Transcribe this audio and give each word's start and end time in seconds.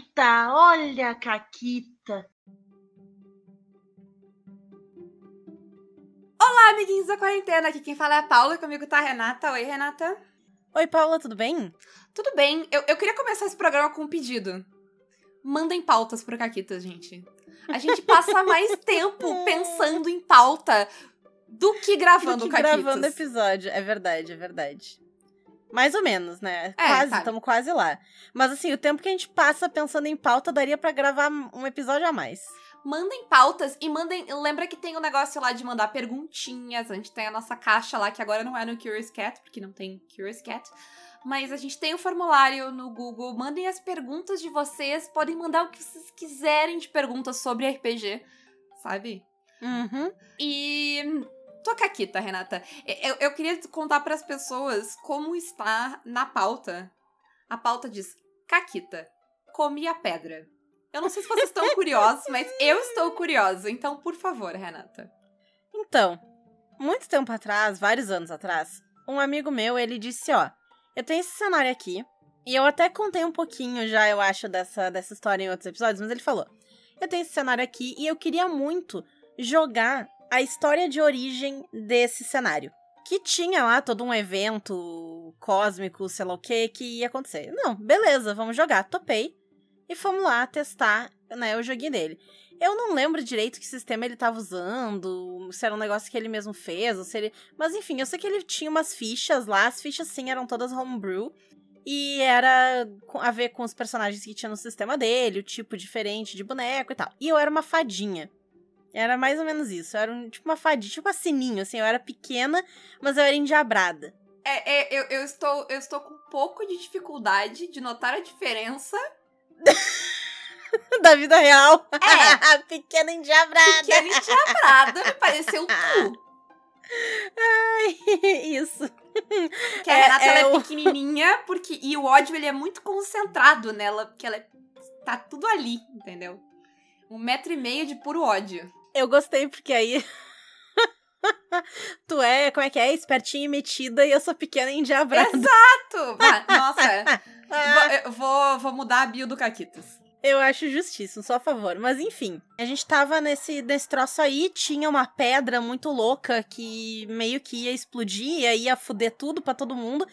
Caquita, 0.00 0.52
olha 0.52 1.10
a 1.10 1.14
Caquita. 1.14 2.26
Olá, 6.40 6.70
amiguinhos 6.70 7.06
da 7.06 7.16
quarentena. 7.18 7.68
Aqui 7.68 7.80
quem 7.80 7.94
fala 7.94 8.14
é 8.14 8.18
a 8.18 8.22
Paula, 8.22 8.56
comigo 8.56 8.86
tá 8.86 8.98
a 8.98 9.02
Renata. 9.02 9.52
Oi, 9.52 9.62
Renata. 9.62 10.16
Oi, 10.74 10.86
Paula, 10.86 11.18
tudo 11.18 11.36
bem? 11.36 11.72
Tudo 12.14 12.32
bem. 12.34 12.66
Eu, 12.70 12.82
eu 12.88 12.96
queria 12.96 13.14
começar 13.14 13.46
esse 13.46 13.56
programa 13.56 13.90
com 13.90 14.02
um 14.02 14.08
pedido. 14.08 14.64
Mandem 15.44 15.82
pautas 15.82 16.22
pro 16.24 16.38
Caquitas, 16.38 16.82
gente. 16.82 17.22
A 17.68 17.78
gente 17.78 18.00
passa 18.02 18.42
mais 18.44 18.76
tempo 18.78 19.44
pensando 19.44 20.08
em 20.08 20.20
pauta 20.20 20.88
do 21.46 21.74
que 21.74 21.96
gravando 21.96 22.44
do 22.44 22.44
que 22.44 22.50
Caquitas. 22.50 22.82
gravando 22.82 23.06
episódio. 23.06 23.70
É 23.70 23.82
verdade, 23.82 24.32
é 24.32 24.36
verdade. 24.36 24.98
Mais 25.72 25.94
ou 25.94 26.02
menos, 26.02 26.40
né? 26.40 26.74
É, 26.76 26.86
quase, 26.86 27.14
estamos 27.16 27.42
quase 27.42 27.72
lá. 27.72 27.98
Mas 28.34 28.52
assim, 28.52 28.72
o 28.72 28.78
tempo 28.78 29.02
que 29.02 29.08
a 29.08 29.12
gente 29.12 29.28
passa 29.28 29.68
pensando 29.68 30.06
em 30.06 30.16
pauta 30.16 30.52
daria 30.52 30.76
pra 30.76 30.90
gravar 30.90 31.30
um 31.30 31.66
episódio 31.66 32.06
a 32.06 32.12
mais. 32.12 32.40
Mandem 32.84 33.26
pautas 33.28 33.76
e 33.80 33.88
mandem. 33.88 34.24
Lembra 34.42 34.66
que 34.66 34.76
tem 34.76 34.96
o 34.96 35.00
negócio 35.00 35.40
lá 35.40 35.52
de 35.52 35.62
mandar 35.62 35.88
perguntinhas. 35.88 36.90
A 36.90 36.94
gente 36.94 37.12
tem 37.12 37.26
a 37.26 37.30
nossa 37.30 37.54
caixa 37.54 37.98
lá, 37.98 38.10
que 38.10 38.22
agora 38.22 38.42
não 38.42 38.56
é 38.56 38.64
no 38.64 38.76
Curious 38.76 39.10
Cat, 39.10 39.40
porque 39.42 39.60
não 39.60 39.70
tem 39.70 40.00
Curious 40.14 40.40
Cat. 40.40 40.70
Mas 41.24 41.52
a 41.52 41.56
gente 41.56 41.78
tem 41.78 41.92
o 41.92 41.98
formulário 41.98 42.72
no 42.72 42.90
Google. 42.90 43.36
Mandem 43.36 43.66
as 43.66 43.78
perguntas 43.78 44.40
de 44.40 44.48
vocês. 44.48 45.08
Podem 45.08 45.36
mandar 45.36 45.64
o 45.64 45.70
que 45.70 45.82
vocês 45.82 46.10
quiserem 46.12 46.78
de 46.78 46.88
perguntas 46.88 47.36
sobre 47.36 47.68
RPG, 47.68 48.24
sabe? 48.82 49.22
Uhum. 49.60 50.10
E. 50.38 51.02
Tô 51.64 51.74
caquita, 51.74 52.20
Renata. 52.20 52.62
Eu, 53.02 53.16
eu 53.16 53.34
queria 53.34 53.60
contar 53.68 54.00
para 54.00 54.14
as 54.14 54.22
pessoas 54.22 54.96
como 55.02 55.36
está 55.36 56.00
na 56.04 56.26
pauta. 56.26 56.90
A 57.48 57.56
pauta 57.56 57.88
diz: 57.88 58.14
Caquita, 58.48 59.06
comi 59.52 59.86
a 59.86 59.94
pedra. 59.94 60.46
Eu 60.92 61.00
não 61.00 61.08
sei 61.08 61.22
se 61.22 61.28
vocês 61.28 61.48
estão 61.48 61.68
curiosos, 61.74 62.24
mas 62.28 62.50
eu 62.60 62.78
estou 62.78 63.12
curiosa. 63.12 63.70
Então, 63.70 63.96
por 63.98 64.14
favor, 64.14 64.54
Renata. 64.54 65.10
Então, 65.74 66.18
muito 66.78 67.08
tempo 67.08 67.30
atrás, 67.30 67.78
vários 67.78 68.10
anos 68.10 68.30
atrás, 68.30 68.82
um 69.06 69.20
amigo 69.20 69.50
meu, 69.50 69.78
ele 69.78 69.98
disse, 69.98 70.32
ó, 70.32 70.50
eu 70.96 71.04
tenho 71.04 71.20
esse 71.20 71.36
cenário 71.36 71.70
aqui, 71.70 72.04
e 72.46 72.54
eu 72.54 72.64
até 72.64 72.88
contei 72.88 73.24
um 73.24 73.32
pouquinho 73.32 73.86
já, 73.86 74.08
eu 74.08 74.20
acho, 74.20 74.48
dessa, 74.48 74.90
dessa 74.90 75.12
história 75.12 75.44
em 75.44 75.50
outros 75.50 75.66
episódios, 75.66 76.00
mas 76.00 76.10
ele 76.10 76.20
falou, 76.20 76.46
eu 77.00 77.08
tenho 77.08 77.22
esse 77.22 77.32
cenário 77.32 77.62
aqui 77.62 77.94
e 77.98 78.06
eu 78.06 78.16
queria 78.16 78.48
muito 78.48 79.04
jogar 79.38 80.08
a 80.30 80.40
história 80.40 80.88
de 80.88 81.00
origem 81.00 81.64
desse 81.72 82.24
cenário. 82.24 82.70
Que 83.06 83.18
tinha 83.20 83.64
lá 83.64 83.82
todo 83.82 84.04
um 84.04 84.14
evento 84.14 85.34
cósmico, 85.40 86.08
sei 86.08 86.24
lá 86.24 86.34
o 86.34 86.38
que, 86.38 86.68
que 86.68 86.98
ia 86.98 87.08
acontecer. 87.08 87.52
Não, 87.52 87.74
beleza, 87.74 88.34
vamos 88.34 88.56
jogar. 88.56 88.84
Topei. 88.84 89.36
E 89.88 89.96
fomos 89.96 90.22
lá 90.22 90.46
testar, 90.46 91.10
né, 91.30 91.56
o 91.56 91.62
joguinho 91.62 91.90
dele. 91.90 92.18
Eu 92.60 92.76
não 92.76 92.94
lembro 92.94 93.24
direito 93.24 93.58
que 93.58 93.66
sistema 93.66 94.04
ele 94.04 94.14
tava 94.14 94.38
usando, 94.38 95.48
se 95.50 95.64
era 95.66 95.74
um 95.74 95.78
negócio 95.78 96.10
que 96.10 96.16
ele 96.16 96.28
mesmo 96.28 96.52
fez, 96.52 96.98
ou 96.98 97.04
se 97.04 97.16
ele... 97.16 97.32
Mas 97.58 97.74
enfim, 97.74 97.98
eu 97.98 98.06
sei 98.06 98.18
que 98.18 98.26
ele 98.26 98.42
tinha 98.42 98.70
umas 98.70 98.94
fichas 98.94 99.46
lá, 99.46 99.66
as 99.66 99.80
fichas 99.80 100.08
sim 100.08 100.30
eram 100.30 100.46
todas 100.46 100.70
homebrew, 100.70 101.32
e 101.84 102.20
era 102.20 102.86
a 103.14 103.30
ver 103.30 103.48
com 103.48 103.62
os 103.62 103.72
personagens 103.72 104.22
que 104.22 104.34
tinha 104.34 104.50
no 104.50 104.56
sistema 104.56 104.98
dele, 104.98 105.40
o 105.40 105.42
tipo 105.42 105.76
diferente 105.76 106.36
de 106.36 106.44
boneco 106.44 106.92
e 106.92 106.94
tal. 106.94 107.10
E 107.18 107.28
eu 107.28 107.38
era 107.38 107.50
uma 107.50 107.62
fadinha. 107.62 108.30
Era 108.92 109.16
mais 109.16 109.38
ou 109.38 109.44
menos 109.44 109.70
isso. 109.70 109.96
Eu 109.96 110.00
era 110.00 110.12
um, 110.12 110.28
tipo 110.28 110.48
uma 110.48 110.56
fadinha, 110.56 110.92
tipo 110.92 111.08
uma 111.08 111.12
sininho, 111.14 111.62
assim. 111.62 111.78
Eu 111.78 111.84
era 111.84 111.98
pequena, 111.98 112.64
mas 113.00 113.16
eu 113.16 113.22
era 113.24 113.34
endiabrada. 113.36 114.14
É, 114.44 114.72
é, 114.72 114.98
eu, 114.98 115.04
eu, 115.04 115.24
estou, 115.24 115.66
eu 115.68 115.78
estou 115.78 116.00
com 116.00 116.14
um 116.14 116.30
pouco 116.30 116.66
de 116.66 116.76
dificuldade 116.78 117.68
de 117.68 117.80
notar 117.80 118.14
a 118.14 118.20
diferença. 118.20 118.96
da 121.02 121.14
vida 121.14 121.36
real. 121.38 121.86
É. 121.92 122.58
pequena 122.68 123.12
endiabrada. 123.12 123.80
Pequena 123.86 124.08
endiabrada 124.08 125.04
me 125.04 125.12
pareceu 125.12 125.66
tu. 125.66 126.30
Isso. 128.44 128.90
Que 129.84 129.90
a 129.90 129.94
É, 129.94 130.02
Renata 130.02 130.24
ela 130.24 130.38
é 130.38 130.42
é 130.42 130.46
o- 130.46 130.60
pequenininha, 130.60 131.38
porque 131.46 131.78
e 131.82 131.96
o 131.96 132.04
ódio 132.04 132.34
ele 132.34 132.46
é 132.46 132.52
muito 132.52 132.82
concentrado 132.82 133.72
nela, 133.72 134.06
porque 134.06 134.26
ela 134.26 134.36
é, 134.36 134.46
tá 135.04 135.16
tudo 135.16 135.46
ali, 135.46 135.76
entendeu? 135.94 136.40
Um 137.10 137.18
metro 137.18 137.52
e 137.52 137.56
meio 137.56 137.86
de 137.86 137.96
puro 137.96 138.22
ódio. 138.22 138.72
Eu 138.94 139.08
gostei 139.08 139.48
porque 139.48 139.72
aí. 139.72 140.04
tu 142.06 142.20
é, 142.20 142.50
como 142.50 142.66
é 142.66 142.70
que 142.70 142.78
é? 142.78 142.92
Espertinha 142.92 143.44
e 143.44 143.48
metida 143.48 144.04
e 144.04 144.10
eu 144.10 144.20
sou 144.20 144.34
pequena 144.34 144.70
e 144.70 144.78
endiabrada. 144.78 145.28
Exato! 145.28 146.18
Ah, 146.20 146.44
nossa, 146.58 147.22
vou, 147.48 147.82
eu 148.04 148.12
vou, 148.12 148.58
vou 148.58 148.72
mudar 148.72 149.02
a 149.02 149.06
bio 149.06 149.26
do 149.26 149.36
Caquitas. 149.36 150.00
Eu 150.22 150.38
acho 150.38 150.68
justíssimo, 150.68 151.22
só 151.22 151.36
a 151.36 151.40
favor. 151.40 151.78
Mas 151.78 151.98
enfim, 151.98 152.42
a 152.58 152.64
gente 152.64 152.84
tava 152.84 153.20
nesse, 153.20 153.62
nesse 153.62 153.88
troço 153.88 154.20
aí, 154.20 154.50
tinha 154.50 154.88
uma 154.88 155.06
pedra 155.06 155.60
muito 155.60 155.90
louca 155.90 156.42
que 156.42 157.06
meio 157.08 157.40
que 157.40 157.64
ia 157.64 157.72
explodir, 157.72 158.44
e 158.44 158.64
ia 158.64 158.76
fuder 158.76 159.12
tudo 159.12 159.40
pra 159.40 159.54
todo 159.54 159.74
mundo. 159.74 160.06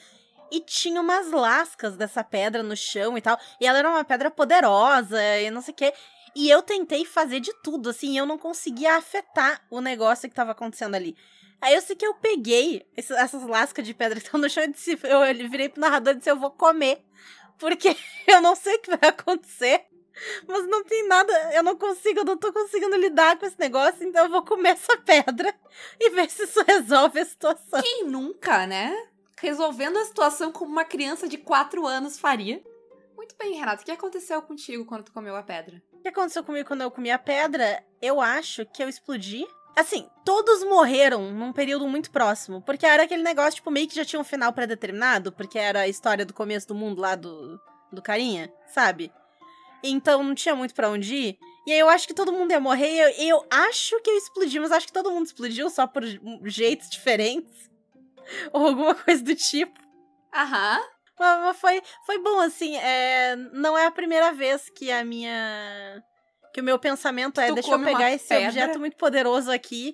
E 0.49 0.61
tinha 0.61 1.01
umas 1.01 1.29
lascas 1.29 1.97
dessa 1.97 2.23
pedra 2.23 2.63
no 2.63 2.75
chão 2.75 3.17
e 3.17 3.21
tal. 3.21 3.37
E 3.59 3.67
ela 3.67 3.79
era 3.79 3.89
uma 3.89 4.05
pedra 4.05 4.31
poderosa 4.31 5.21
e 5.39 5.51
não 5.51 5.61
sei 5.61 5.73
o 5.73 5.75
quê. 5.75 5.93
E 6.35 6.49
eu 6.49 6.61
tentei 6.61 7.05
fazer 7.05 7.39
de 7.39 7.53
tudo, 7.63 7.89
assim, 7.89 8.17
eu 8.17 8.25
não 8.25 8.37
conseguia 8.37 8.95
afetar 8.97 9.65
o 9.69 9.81
negócio 9.81 10.29
que 10.29 10.35
tava 10.35 10.51
acontecendo 10.51 10.95
ali. 10.95 11.15
Aí 11.59 11.73
eu 11.73 11.81
sei 11.81 11.95
que 11.95 12.05
eu 12.05 12.13
peguei 12.13 12.85
essas 12.95 13.43
lascas 13.43 13.85
de 13.85 13.93
pedra 13.93 14.19
que 14.19 14.25
estão 14.25 14.39
no 14.39 14.49
chão 14.49 14.63
e 14.63 14.67
disse, 14.67 14.91
eu 15.03 15.49
virei 15.49 15.69
pro 15.69 15.81
narrador 15.81 16.13
e 16.13 16.17
disse, 16.17 16.29
eu 16.29 16.39
vou 16.39 16.51
comer. 16.51 17.03
Porque 17.57 17.95
eu 18.27 18.41
não 18.41 18.55
sei 18.55 18.75
o 18.75 18.79
que 18.79 18.95
vai 18.95 19.09
acontecer. 19.09 19.85
Mas 20.47 20.67
não 20.67 20.83
tem 20.83 21.07
nada, 21.07 21.31
eu 21.53 21.61
não 21.61 21.77
consigo, 21.77 22.21
eu 22.21 22.25
não 22.25 22.37
tô 22.37 22.51
conseguindo 22.51 22.95
lidar 22.97 23.37
com 23.37 23.45
esse 23.45 23.59
negócio, 23.59 24.03
então 24.03 24.25
eu 24.25 24.31
vou 24.31 24.43
comer 24.43 24.69
essa 24.69 24.97
pedra 24.97 25.53
e 25.99 26.09
ver 26.09 26.29
se 26.29 26.43
isso 26.43 26.63
resolve 26.63 27.19
a 27.19 27.25
situação. 27.25 27.81
Quem 27.81 28.05
nunca, 28.05 28.65
né? 28.65 28.95
Resolvendo 29.39 29.97
a 29.97 30.05
situação 30.05 30.51
como 30.51 30.71
uma 30.71 30.83
criança 30.83 31.27
de 31.27 31.37
4 31.37 31.85
anos 31.85 32.19
faria. 32.19 32.63
Muito 33.15 33.35
bem, 33.37 33.53
Renato. 33.53 33.83
O 33.83 33.85
que 33.85 33.91
aconteceu 33.91 34.41
contigo 34.41 34.85
quando 34.85 35.03
tu 35.03 35.11
comeu 35.11 35.35
a 35.35 35.43
pedra? 35.43 35.83
O 35.97 36.01
que 36.01 36.07
aconteceu 36.09 36.43
comigo 36.43 36.67
quando 36.67 36.81
eu 36.81 36.91
comi 36.91 37.11
a 37.11 37.19
pedra? 37.19 37.83
Eu 38.01 38.21
acho 38.21 38.65
que 38.65 38.83
eu 38.83 38.87
explodi. 38.87 39.45
Assim, 39.75 40.07
todos 40.23 40.63
morreram 40.63 41.31
num 41.31 41.51
período 41.51 41.87
muito 41.87 42.09
próximo, 42.09 42.61
porque 42.61 42.85
era 42.85 43.03
aquele 43.03 43.21
negócio, 43.23 43.55
tipo, 43.55 43.69
meio 43.69 43.87
que 43.87 43.95
já 43.95 44.05
tinha 44.05 44.19
um 44.19 44.23
final 44.23 44.51
pré-determinado, 44.53 45.31
porque 45.31 45.59
era 45.59 45.81
a 45.81 45.87
história 45.87 46.25
do 46.25 46.33
começo 46.33 46.67
do 46.67 46.75
mundo 46.75 46.99
lá 47.01 47.15
do, 47.15 47.59
do 47.91 48.01
carinha, 48.01 48.51
sabe? 48.67 49.11
Então 49.83 50.23
não 50.23 50.33
tinha 50.33 50.55
muito 50.55 50.73
pra 50.73 50.89
onde 50.89 51.15
ir. 51.15 51.39
E 51.67 51.73
aí 51.73 51.79
eu 51.79 51.89
acho 51.89 52.07
que 52.07 52.13
todo 52.13 52.31
mundo 52.31 52.51
ia 52.51 52.59
morrer. 52.59 52.89
E 52.89 53.29
eu, 53.29 53.37
eu 53.37 53.47
acho 53.51 53.99
que 54.01 54.09
eu 54.09 54.17
explodi, 54.17 54.59
mas 54.59 54.71
acho 54.71 54.87
que 54.87 54.93
todo 54.93 55.11
mundo 55.11 55.25
explodiu 55.25 55.69
só 55.69 55.85
por 55.85 56.03
jeitos 56.45 56.89
diferentes. 56.89 57.69
Ou 58.53 58.67
alguma 58.67 58.95
coisa 58.95 59.23
do 59.23 59.35
tipo. 59.35 59.79
Aham. 60.33 60.96
Mas, 61.19 61.57
foi, 61.57 61.81
foi 62.05 62.19
bom, 62.19 62.39
assim. 62.39 62.75
É, 62.77 63.35
não 63.53 63.77
é 63.77 63.85
a 63.85 63.91
primeira 63.91 64.31
vez 64.33 64.69
que 64.69 64.91
a 64.91 65.03
minha. 65.03 66.03
Que 66.53 66.61
o 66.61 66.63
meu 66.63 66.77
pensamento 66.79 67.39
é: 67.41 67.47
Tu 67.47 67.55
deixa 67.55 67.71
eu 67.71 67.83
pegar 67.83 68.11
esse 68.11 68.27
pedra? 68.27 68.47
objeto 68.49 68.79
muito 68.79 68.97
poderoso 68.97 69.51
aqui. 69.51 69.93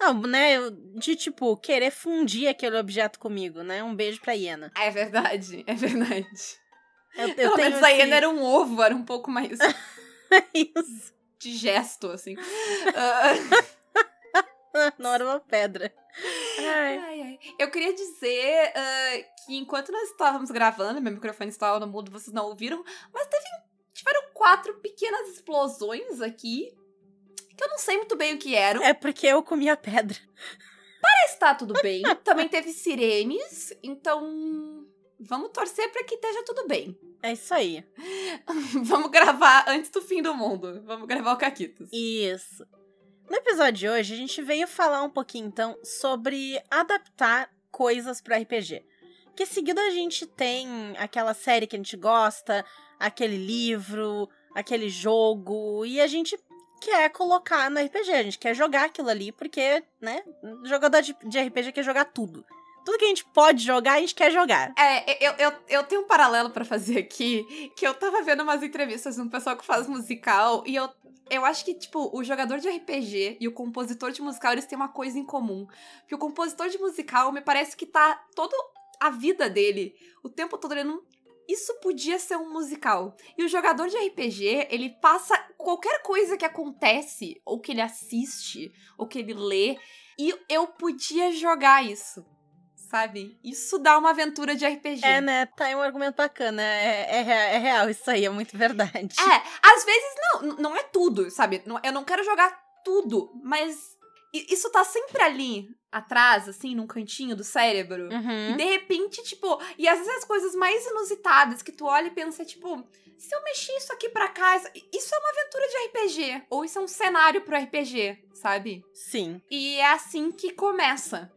Não, 0.00 0.14
né? 0.22 0.56
De 0.96 1.14
tipo, 1.14 1.56
querer 1.56 1.90
fundir 1.90 2.48
aquele 2.48 2.76
objeto 2.76 3.18
comigo, 3.18 3.62
né? 3.62 3.84
Um 3.84 3.94
beijo 3.94 4.20
pra 4.20 4.32
hiena. 4.32 4.72
É 4.76 4.90
verdade, 4.90 5.62
é 5.66 5.74
verdade. 5.74 6.26
Eu, 7.14 7.28
eu 7.28 7.34
Pelo 7.34 7.54
tenho 7.56 7.68
menos 7.70 7.82
a 7.82 7.88
hiena 7.90 8.16
era 8.16 8.28
um 8.28 8.42
ovo, 8.42 8.82
era 8.82 8.94
um 8.94 9.04
pouco 9.04 9.30
mais 9.30 9.58
isso. 10.54 11.12
de 11.38 11.56
gesto, 11.56 12.08
assim. 12.10 12.34
Ah, 12.96 13.34
Não 14.98 15.12
era 15.12 15.24
uma 15.24 15.40
pedra. 15.40 15.92
Ai. 16.58 16.98
ai, 16.98 17.20
ai. 17.22 17.38
Eu 17.58 17.70
queria 17.70 17.92
dizer 17.94 18.72
ah, 18.74 19.24
que 19.44 19.56
enquanto 19.56 19.92
nós 19.92 20.10
estávamos 20.10 20.50
gravando, 20.50 21.00
meu 21.00 21.12
microfone 21.12 21.50
estava 21.50 21.80
no 21.80 21.86
mudo, 21.86 22.10
vocês 22.10 22.32
não 22.32 22.46
ouviram, 22.46 22.84
mas 23.12 23.26
teve, 23.26 23.44
tiveram 23.92 24.32
quatro 24.34 24.74
pequenas 24.80 25.28
explosões 25.28 26.20
aqui, 26.20 26.74
que 27.56 27.64
eu 27.64 27.68
não 27.68 27.78
sei 27.78 27.96
muito 27.96 28.16
bem 28.16 28.34
o 28.34 28.38
que 28.38 28.54
eram. 28.54 28.82
É 28.82 28.94
porque 28.94 29.26
eu 29.26 29.42
comi 29.42 29.68
a 29.68 29.76
pedra. 29.76 30.18
Mas 31.02 31.36
tá 31.36 31.54
tudo 31.54 31.74
bem. 31.82 32.02
Também 32.22 32.48
teve 32.48 32.72
sirenes, 32.72 33.76
então 33.82 34.86
vamos 35.18 35.50
torcer 35.50 35.90
pra 35.90 36.04
que 36.04 36.14
esteja 36.14 36.44
tudo 36.44 36.66
bem. 36.66 36.98
É 37.22 37.32
isso 37.32 37.54
aí. 37.54 37.84
Vamos 38.82 39.08
gravar 39.08 39.64
antes 39.68 39.90
do 39.90 40.02
fim 40.02 40.20
do 40.20 40.34
mundo. 40.34 40.82
Vamos 40.84 41.06
gravar 41.06 41.34
o 41.34 41.36
Caquitos. 41.36 41.88
Isso. 41.92 42.66
No 43.28 43.36
episódio 43.36 43.72
de 43.72 43.88
hoje, 43.88 44.14
a 44.14 44.16
gente 44.16 44.42
veio 44.42 44.66
falar 44.66 45.02
um 45.02 45.10
pouquinho, 45.10 45.46
então, 45.46 45.78
sobre 45.82 46.60
adaptar 46.70 47.50
coisas 47.70 48.20
para 48.20 48.38
RPG. 48.38 48.84
Que 49.34 49.46
seguido 49.46 49.80
a 49.80 49.90
gente 49.90 50.26
tem 50.26 50.68
aquela 50.98 51.32
série 51.32 51.66
que 51.66 51.74
a 51.74 51.78
gente 51.78 51.96
gosta, 51.96 52.64
aquele 52.98 53.36
livro, 53.36 54.28
aquele 54.54 54.88
jogo, 54.88 55.86
e 55.86 56.00
a 56.00 56.06
gente 56.06 56.38
quer 56.80 57.08
colocar 57.10 57.70
no 57.70 57.80
RPG, 57.80 58.12
a 58.12 58.22
gente 58.22 58.38
quer 58.38 58.54
jogar 58.54 58.84
aquilo 58.84 59.08
ali, 59.08 59.32
porque, 59.32 59.82
né, 60.00 60.22
jogador 60.64 61.00
de, 61.00 61.16
de 61.24 61.40
RPG 61.40 61.72
quer 61.72 61.84
jogar 61.84 62.06
tudo. 62.06 62.44
Tudo 62.84 62.98
que 62.98 63.04
a 63.04 63.08
gente 63.08 63.24
pode 63.26 63.64
jogar, 63.64 63.94
a 63.94 64.00
gente 64.00 64.14
quer 64.14 64.32
jogar. 64.32 64.74
É, 64.76 65.24
eu, 65.24 65.32
eu, 65.38 65.52
eu 65.68 65.84
tenho 65.84 66.02
um 66.02 66.06
paralelo 66.06 66.50
pra 66.50 66.64
fazer 66.64 66.98
aqui, 66.98 67.70
que 67.76 67.86
eu 67.86 67.94
tava 67.94 68.22
vendo 68.22 68.42
umas 68.42 68.62
entrevistas 68.62 69.14
de 69.14 69.20
um 69.20 69.28
pessoal 69.28 69.56
que 69.56 69.64
faz 69.64 69.86
musical, 69.86 70.64
e 70.66 70.74
eu, 70.74 70.90
eu 71.30 71.44
acho 71.44 71.64
que, 71.64 71.74
tipo, 71.74 72.10
o 72.16 72.22
jogador 72.22 72.58
de 72.58 72.68
RPG 72.68 73.38
e 73.40 73.48
o 73.48 73.52
compositor 73.52 74.10
de 74.12 74.22
musical, 74.22 74.52
eles 74.52 74.66
têm 74.66 74.76
uma 74.76 74.88
coisa 74.88 75.18
em 75.18 75.24
comum. 75.24 75.66
Porque 76.00 76.14
o 76.14 76.18
compositor 76.18 76.68
de 76.68 76.78
musical, 76.78 77.32
me 77.32 77.40
parece 77.40 77.76
que 77.76 77.86
tá 77.86 78.14
toda 78.34 78.56
a 79.00 79.10
vida 79.10 79.48
dele, 79.48 79.94
o 80.22 80.28
tempo 80.28 80.58
todo, 80.58 80.72
ele 80.72 80.84
não 80.84 81.02
isso 81.48 81.74
podia 81.80 82.18
ser 82.18 82.36
um 82.36 82.52
musical. 82.52 83.16
E 83.36 83.44
o 83.44 83.48
jogador 83.48 83.88
de 83.88 83.96
RPG, 83.96 84.68
ele 84.70 84.90
passa 85.00 85.36
qualquer 85.58 86.00
coisa 86.02 86.36
que 86.36 86.44
acontece, 86.44 87.40
ou 87.44 87.60
que 87.60 87.72
ele 87.72 87.80
assiste, 87.80 88.72
ou 88.96 89.06
que 89.06 89.18
ele 89.18 89.34
lê, 89.34 89.76
e 90.18 90.34
eu 90.48 90.66
podia 90.68 91.32
jogar 91.32 91.84
isso. 91.84 92.24
Sabe? 92.92 93.38
Isso 93.42 93.78
dá 93.78 93.96
uma 93.96 94.10
aventura 94.10 94.54
de 94.54 94.66
RPG. 94.66 95.02
É, 95.02 95.18
né? 95.18 95.46
Tá 95.46 95.64
aí 95.64 95.74
um 95.74 95.80
argumento 95.80 96.14
bacana. 96.14 96.60
É, 96.60 97.22
é, 97.22 97.54
é 97.54 97.58
real 97.58 97.88
isso 97.88 98.10
aí, 98.10 98.26
é 98.26 98.28
muito 98.28 98.54
verdade. 98.54 99.16
É, 99.18 99.42
às 99.62 99.82
vezes 99.82 100.14
não, 100.20 100.42
não 100.58 100.76
é 100.76 100.82
tudo, 100.82 101.30
sabe? 101.30 101.62
Eu 101.82 101.90
não 101.90 102.04
quero 102.04 102.22
jogar 102.22 102.54
tudo, 102.84 103.32
mas 103.42 103.96
isso 104.34 104.68
tá 104.70 104.84
sempre 104.84 105.22
ali 105.22 105.68
atrás, 105.90 106.46
assim, 106.46 106.74
num 106.74 106.86
cantinho 106.86 107.34
do 107.34 107.42
cérebro. 107.42 108.10
Uhum. 108.12 108.50
E 108.50 108.56
de 108.58 108.64
repente, 108.64 109.22
tipo, 109.22 109.58
e 109.78 109.88
às 109.88 109.98
vezes 109.98 110.16
as 110.16 110.24
coisas 110.26 110.54
mais 110.54 110.84
inusitadas 110.84 111.62
que 111.62 111.72
tu 111.72 111.86
olha 111.86 112.08
e 112.08 112.10
pensa, 112.10 112.44
tipo, 112.44 112.86
se 113.16 113.34
eu 113.34 113.42
mexer 113.42 113.74
isso 113.78 113.90
aqui 113.90 114.10
pra 114.10 114.28
cá, 114.28 114.58
isso 114.92 115.14
é 115.14 115.18
uma 115.18 115.30
aventura 115.30 115.66
de 115.66 115.76
RPG. 115.86 116.42
Ou 116.50 116.62
isso 116.62 116.78
é 116.78 116.82
um 116.82 116.88
cenário 116.88 117.40
pro 117.40 117.56
RPG, 117.56 118.18
sabe? 118.34 118.84
Sim. 118.92 119.40
E 119.50 119.76
é 119.76 119.92
assim 119.92 120.30
que 120.30 120.52
começa 120.52 121.32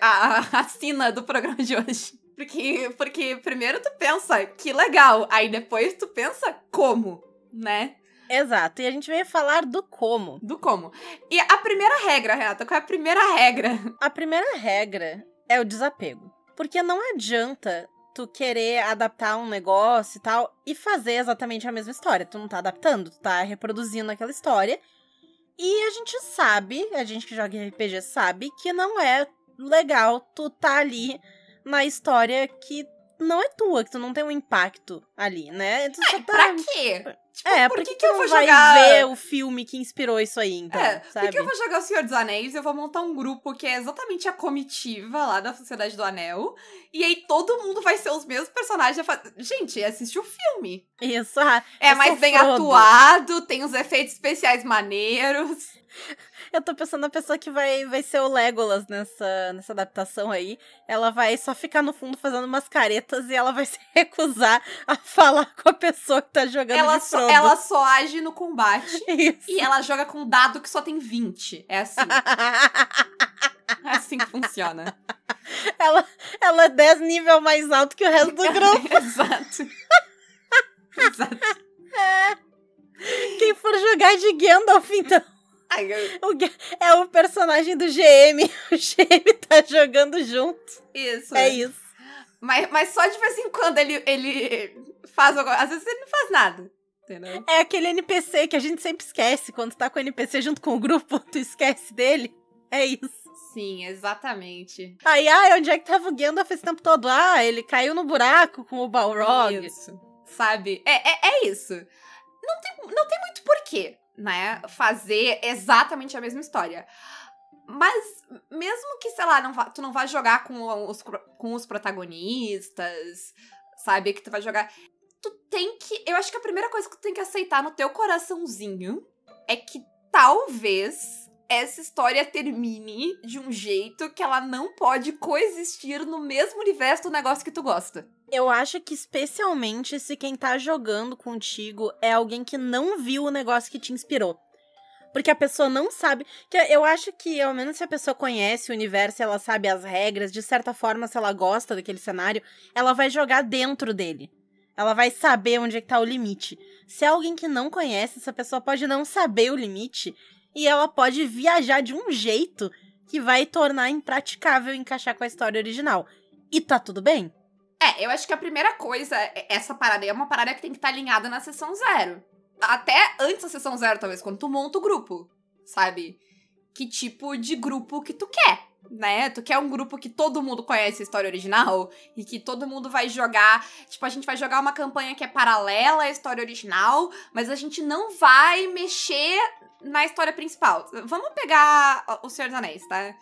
a, 0.00 0.06
a, 0.06 0.60
a 0.60 0.64
sina 0.64 1.10
do 1.10 1.22
programa 1.22 1.56
de 1.56 1.76
hoje. 1.76 2.18
Porque, 2.36 2.94
porque 2.96 3.36
primeiro 3.36 3.80
tu 3.80 3.90
pensa, 3.98 4.44
que 4.46 4.72
legal. 4.72 5.28
Aí 5.30 5.48
depois 5.48 5.94
tu 5.94 6.06
pensa, 6.08 6.56
como, 6.70 7.22
né? 7.52 7.96
Exato, 8.30 8.80
e 8.80 8.86
a 8.86 8.90
gente 8.90 9.10
veio 9.10 9.26
falar 9.26 9.66
do 9.66 9.82
como. 9.82 10.38
Do 10.40 10.56
como. 10.58 10.92
E 11.30 11.40
a 11.40 11.58
primeira 11.58 12.06
regra, 12.06 12.34
Renata, 12.34 12.64
qual 12.64 12.78
é 12.78 12.82
a 12.82 12.86
primeira 12.86 13.34
regra? 13.34 13.78
A 14.00 14.08
primeira 14.08 14.56
regra 14.56 15.26
é 15.48 15.60
o 15.60 15.64
desapego. 15.64 16.32
Porque 16.56 16.80
não 16.82 17.12
adianta 17.12 17.88
tu 18.14 18.28
querer 18.28 18.84
adaptar 18.84 19.36
um 19.36 19.48
negócio 19.48 20.18
e 20.18 20.20
tal 20.22 20.54
e 20.64 20.74
fazer 20.74 21.14
exatamente 21.14 21.66
a 21.66 21.72
mesma 21.72 21.90
história. 21.90 22.24
Tu 22.24 22.38
não 22.38 22.46
tá 22.46 22.58
adaptando, 22.58 23.10
tu 23.10 23.18
tá 23.18 23.42
reproduzindo 23.42 24.10
aquela 24.12 24.30
história. 24.30 24.78
E 25.58 25.82
a 25.84 25.90
gente 25.90 26.18
sabe, 26.20 26.88
a 26.94 27.04
gente 27.04 27.26
que 27.26 27.34
joga 27.34 27.66
RPG 27.68 28.02
sabe 28.02 28.50
que 28.62 28.72
não 28.72 29.00
é 29.00 29.26
legal 29.58 30.20
tu 30.34 30.48
tá 30.48 30.78
ali 30.78 31.20
na 31.64 31.84
história 31.84 32.48
que 32.48 32.86
não 33.24 33.42
é 33.42 33.48
tua, 33.50 33.84
que 33.84 33.90
tu 33.90 33.98
não 33.98 34.12
tem 34.12 34.24
um 34.24 34.30
impacto 34.30 35.02
ali, 35.16 35.50
né? 35.50 35.90
Tu 35.90 36.04
só 36.04 36.18
tá... 36.18 36.24
Pra 36.24 36.54
quê? 36.54 37.16
Tipo, 37.32 37.48
é, 37.48 37.68
por 37.68 37.78
que, 37.78 37.84
que, 37.84 37.94
que 37.94 38.06
eu 38.06 38.16
vou 38.16 38.28
vai 38.28 38.44
jogar... 38.44 38.74
ver 38.74 39.06
o 39.06 39.16
filme 39.16 39.64
que 39.64 39.76
inspirou 39.76 40.20
isso 40.20 40.40
aí, 40.40 40.58
então, 40.58 40.80
é, 40.80 41.02
sabe? 41.10 41.26
Porque 41.26 41.38
eu 41.38 41.44
vou 41.44 41.56
jogar 41.56 41.78
O 41.78 41.82
Senhor 41.82 42.02
dos 42.02 42.12
Anéis, 42.12 42.54
eu 42.54 42.62
vou 42.62 42.74
montar 42.74 43.00
um 43.00 43.14
grupo 43.14 43.54
que 43.54 43.66
é 43.66 43.76
exatamente 43.76 44.28
a 44.28 44.32
comitiva 44.32 45.18
lá 45.18 45.40
da 45.40 45.54
Sociedade 45.54 45.96
do 45.96 46.02
Anel, 46.02 46.54
e 46.92 47.04
aí 47.04 47.24
todo 47.28 47.62
mundo 47.62 47.80
vai 47.80 47.96
ser 47.96 48.10
os 48.10 48.24
mesmos 48.24 48.48
personagens. 48.48 49.06
Gente, 49.38 49.82
assiste 49.82 50.18
o 50.18 50.24
filme. 50.24 50.86
Isso, 51.00 51.38
ah, 51.40 51.62
É 51.78 51.94
mais 51.94 52.18
bem 52.18 52.36
Frodo. 52.36 52.54
atuado, 52.54 53.42
tem 53.42 53.64
os 53.64 53.72
efeitos 53.72 54.14
especiais 54.14 54.64
maneiros. 54.64 55.80
Eu 56.52 56.60
tô 56.60 56.74
pensando 56.74 57.02
na 57.02 57.08
pessoa 57.08 57.38
que 57.38 57.50
vai, 57.50 57.84
vai 57.84 58.02
ser 58.02 58.20
o 58.20 58.28
Legolas 58.28 58.86
nessa, 58.88 59.52
nessa 59.52 59.72
adaptação 59.72 60.32
aí. 60.32 60.58
Ela 60.88 61.10
vai 61.10 61.36
só 61.36 61.54
ficar 61.54 61.80
no 61.80 61.92
fundo 61.92 62.18
fazendo 62.18 62.44
umas 62.44 62.68
caretas 62.68 63.30
e 63.30 63.34
ela 63.34 63.52
vai 63.52 63.64
se 63.66 63.78
recusar 63.94 64.60
a 64.86 64.96
falar 64.96 65.54
com 65.54 65.68
a 65.68 65.72
pessoa 65.72 66.20
que 66.20 66.30
tá 66.30 66.46
jogando 66.46 66.78
ela 66.78 66.98
de 66.98 67.04
só, 67.04 67.28
Ela 67.30 67.56
só 67.56 67.84
age 67.84 68.20
no 68.20 68.32
combate. 68.32 69.02
Isso. 69.06 69.48
E 69.50 69.60
ela 69.60 69.80
joga 69.82 70.04
com 70.04 70.22
um 70.22 70.28
dado 70.28 70.60
que 70.60 70.68
só 70.68 70.82
tem 70.82 70.98
20. 70.98 71.66
É 71.68 71.80
assim. 71.80 72.00
é 73.84 73.90
assim 73.90 74.18
que 74.18 74.26
funciona. 74.26 74.96
Ela, 75.78 76.04
ela 76.40 76.64
é 76.64 76.68
10 76.68 77.00
nível 77.00 77.40
mais 77.40 77.70
alto 77.70 77.96
que 77.96 78.04
o 78.04 78.10
resto 78.10 78.32
do 78.32 78.52
grupo. 78.52 78.96
Exato. 78.96 79.68
Exato. 80.96 81.38
É. 81.94 82.36
Quem 83.38 83.54
for 83.54 83.72
jogar 83.78 84.16
de 84.16 84.32
Gandalf, 84.32 84.90
então. 84.90 85.22
O, 86.22 86.84
é 86.84 86.94
o 86.94 87.08
personagem 87.08 87.76
do 87.76 87.86
GM. 87.86 88.50
O 88.70 88.76
GM 88.76 89.34
tá 89.48 89.62
jogando 89.62 90.22
junto. 90.24 90.82
Isso. 90.94 91.34
É 91.34 91.48
isso. 91.48 91.80
Mas, 92.40 92.70
mas 92.70 92.88
só 92.90 93.06
de 93.06 93.18
vez 93.18 93.38
em 93.38 93.50
quando 93.50 93.78
ele, 93.78 94.02
ele 94.06 94.84
faz 95.06 95.36
alguma 95.36 95.56
Às 95.56 95.70
vezes 95.70 95.86
ele 95.86 96.00
não 96.00 96.08
faz 96.08 96.30
nada. 96.30 96.72
Entendeu? 97.04 97.44
É 97.48 97.60
aquele 97.60 97.88
NPC 97.88 98.48
que 98.48 98.56
a 98.56 98.60
gente 98.60 98.80
sempre 98.80 99.04
esquece. 99.04 99.52
Quando 99.52 99.74
tá 99.74 99.90
com 99.90 99.98
o 99.98 100.02
NPC 100.02 100.40
junto 100.42 100.60
com 100.60 100.74
o 100.74 100.80
grupo, 100.80 101.18
tu 101.30 101.38
esquece 101.38 101.92
dele. 101.92 102.34
É 102.70 102.84
isso. 102.84 103.10
Sim, 103.52 103.84
exatamente. 103.86 104.96
Aí, 105.04 105.26
ah, 105.28 105.56
onde 105.56 105.70
é 105.70 105.78
que 105.78 105.84
tava 105.84 106.08
o 106.08 106.14
Gandalf 106.14 106.48
esse 106.50 106.62
tempo 106.62 106.80
todo? 106.80 107.08
Ah, 107.08 107.44
ele 107.44 107.64
caiu 107.64 107.94
no 107.94 108.04
buraco 108.04 108.64
com 108.64 108.78
o 108.78 108.88
Balrog. 108.88 109.66
Isso. 109.66 109.98
Sabe? 110.24 110.82
É, 110.86 111.10
é, 111.10 111.18
é 111.22 111.46
isso. 111.48 111.74
Não 111.74 112.60
tem, 112.60 112.94
não 112.94 113.08
tem 113.08 113.20
muito 113.20 113.42
porquê 113.42 113.98
né, 114.20 114.60
fazer 114.68 115.40
exatamente 115.42 116.16
a 116.16 116.20
mesma 116.20 116.40
história. 116.40 116.86
Mas 117.66 118.22
mesmo 118.50 118.98
que, 119.00 119.10
sei 119.10 119.24
lá, 119.24 119.40
não 119.40 119.52
vá, 119.52 119.64
tu 119.64 119.80
não 119.80 119.92
vai 119.92 120.06
jogar 120.06 120.44
com 120.44 120.88
os, 120.88 121.02
com 121.38 121.54
os 121.54 121.64
protagonistas, 121.64 123.32
sabe? 123.76 124.12
Que 124.12 124.20
tu 124.20 124.30
vai 124.30 124.42
jogar. 124.42 124.72
Tu 125.22 125.30
tem 125.48 125.78
que. 125.78 126.04
Eu 126.06 126.16
acho 126.16 126.30
que 126.30 126.36
a 126.36 126.42
primeira 126.42 126.68
coisa 126.68 126.88
que 126.88 126.96
tu 126.96 127.00
tem 127.00 127.14
que 127.14 127.20
aceitar 127.20 127.62
no 127.62 127.70
teu 127.70 127.88
coraçãozinho 127.90 129.06
é 129.48 129.56
que 129.56 129.84
talvez 130.10 131.29
essa 131.50 131.80
história 131.80 132.24
termine 132.24 133.20
de 133.24 133.40
um 133.40 133.50
jeito 133.50 134.08
que 134.10 134.22
ela 134.22 134.40
não 134.40 134.72
pode 134.72 135.10
coexistir 135.10 136.06
no 136.06 136.20
mesmo 136.20 136.60
universo 136.60 137.02
do 137.02 137.10
negócio 137.10 137.44
que 137.44 137.50
tu 137.50 137.60
gosta. 137.60 138.06
Eu 138.30 138.48
acho 138.48 138.80
que 138.80 138.94
especialmente 138.94 139.98
se 139.98 140.16
quem 140.16 140.36
tá 140.36 140.56
jogando 140.56 141.16
contigo 141.16 141.92
é 142.00 142.12
alguém 142.12 142.44
que 142.44 142.56
não 142.56 143.02
viu 143.02 143.24
o 143.24 143.32
negócio 143.32 143.68
que 143.68 143.80
te 143.80 143.92
inspirou. 143.92 144.38
Porque 145.12 145.28
a 145.28 145.34
pessoa 145.34 145.68
não 145.68 145.90
sabe. 145.90 146.24
que 146.48 146.56
Eu 146.56 146.84
acho 146.84 147.12
que, 147.12 147.40
ao 147.40 147.52
menos 147.52 147.78
se 147.78 147.82
a 147.82 147.88
pessoa 147.88 148.14
conhece 148.14 148.70
o 148.70 148.74
universo, 148.74 149.20
ela 149.20 149.40
sabe 149.40 149.66
as 149.66 149.82
regras, 149.82 150.30
de 150.30 150.40
certa 150.40 150.72
forma, 150.72 151.08
se 151.08 151.16
ela 151.16 151.32
gosta 151.32 151.74
daquele 151.74 151.98
cenário, 151.98 152.40
ela 152.76 152.92
vai 152.92 153.10
jogar 153.10 153.42
dentro 153.42 153.92
dele. 153.92 154.30
Ela 154.76 154.94
vai 154.94 155.10
saber 155.10 155.58
onde 155.58 155.76
é 155.76 155.80
que 155.80 155.88
tá 155.88 155.98
o 155.98 156.04
limite. 156.04 156.56
Se 156.86 157.04
é 157.04 157.08
alguém 157.08 157.34
que 157.34 157.48
não 157.48 157.68
conhece, 157.68 158.20
essa 158.20 158.32
pessoa 158.32 158.60
pode 158.60 158.86
não 158.86 159.04
saber 159.04 159.50
o 159.50 159.56
limite 159.56 160.14
e 160.54 160.66
ela 160.66 160.88
pode 160.88 161.26
viajar 161.26 161.80
de 161.80 161.94
um 161.94 162.10
jeito 162.10 162.70
que 163.06 163.20
vai 163.20 163.44
tornar 163.46 163.90
impraticável 163.90 164.74
encaixar 164.74 165.16
com 165.16 165.24
a 165.24 165.26
história 165.26 165.58
original. 165.58 166.06
E 166.50 166.60
tá 166.60 166.78
tudo 166.78 167.02
bem. 167.02 167.32
É, 167.82 168.04
eu 168.04 168.10
acho 168.10 168.26
que 168.26 168.32
a 168.32 168.36
primeira 168.36 168.74
coisa, 168.74 169.16
é, 169.16 169.46
essa 169.48 169.74
parada 169.74 170.04
é 170.04 170.12
uma 170.12 170.28
parada 170.28 170.54
que 170.54 170.60
tem 170.60 170.70
que 170.70 170.78
estar 170.78 170.88
tá 170.88 170.94
alinhada 170.94 171.28
na 171.28 171.40
sessão 171.40 171.74
zero. 171.74 172.22
Até 172.60 173.16
antes 173.18 173.42
da 173.42 173.48
sessão 173.48 173.76
zero, 173.76 173.98
talvez, 173.98 174.20
quando 174.20 174.38
tu 174.38 174.48
monta 174.48 174.78
o 174.78 174.82
grupo, 174.82 175.30
sabe? 175.64 176.18
Que 176.74 176.86
tipo 176.86 177.36
de 177.36 177.56
grupo 177.56 178.02
que 178.02 178.12
tu 178.12 178.26
quer, 178.26 178.69
né? 178.90 179.30
Tu 179.30 179.42
quer 179.42 179.58
um 179.58 179.68
grupo 179.68 179.98
que 179.98 180.08
todo 180.08 180.42
mundo 180.42 180.62
conhece 180.62 181.02
a 181.02 181.04
história 181.04 181.28
original 181.28 181.90
e 182.16 182.24
que 182.24 182.38
todo 182.38 182.66
mundo 182.66 182.88
vai 182.88 183.08
jogar. 183.08 183.66
Tipo, 183.88 184.06
a 184.06 184.08
gente 184.08 184.26
vai 184.26 184.36
jogar 184.36 184.60
uma 184.60 184.72
campanha 184.72 185.14
que 185.14 185.24
é 185.24 185.28
paralela 185.28 186.04
à 186.04 186.10
história 186.10 186.42
original, 186.42 187.10
mas 187.32 187.50
a 187.50 187.54
gente 187.54 187.82
não 187.82 188.16
vai 188.16 188.66
mexer 188.68 189.38
na 189.82 190.04
história 190.04 190.32
principal. 190.32 190.88
Vamos 191.04 191.30
pegar 191.30 192.04
O 192.22 192.28
Senhor 192.28 192.48
dos 192.48 192.58
Anéis, 192.58 192.86
tá? 192.86 193.14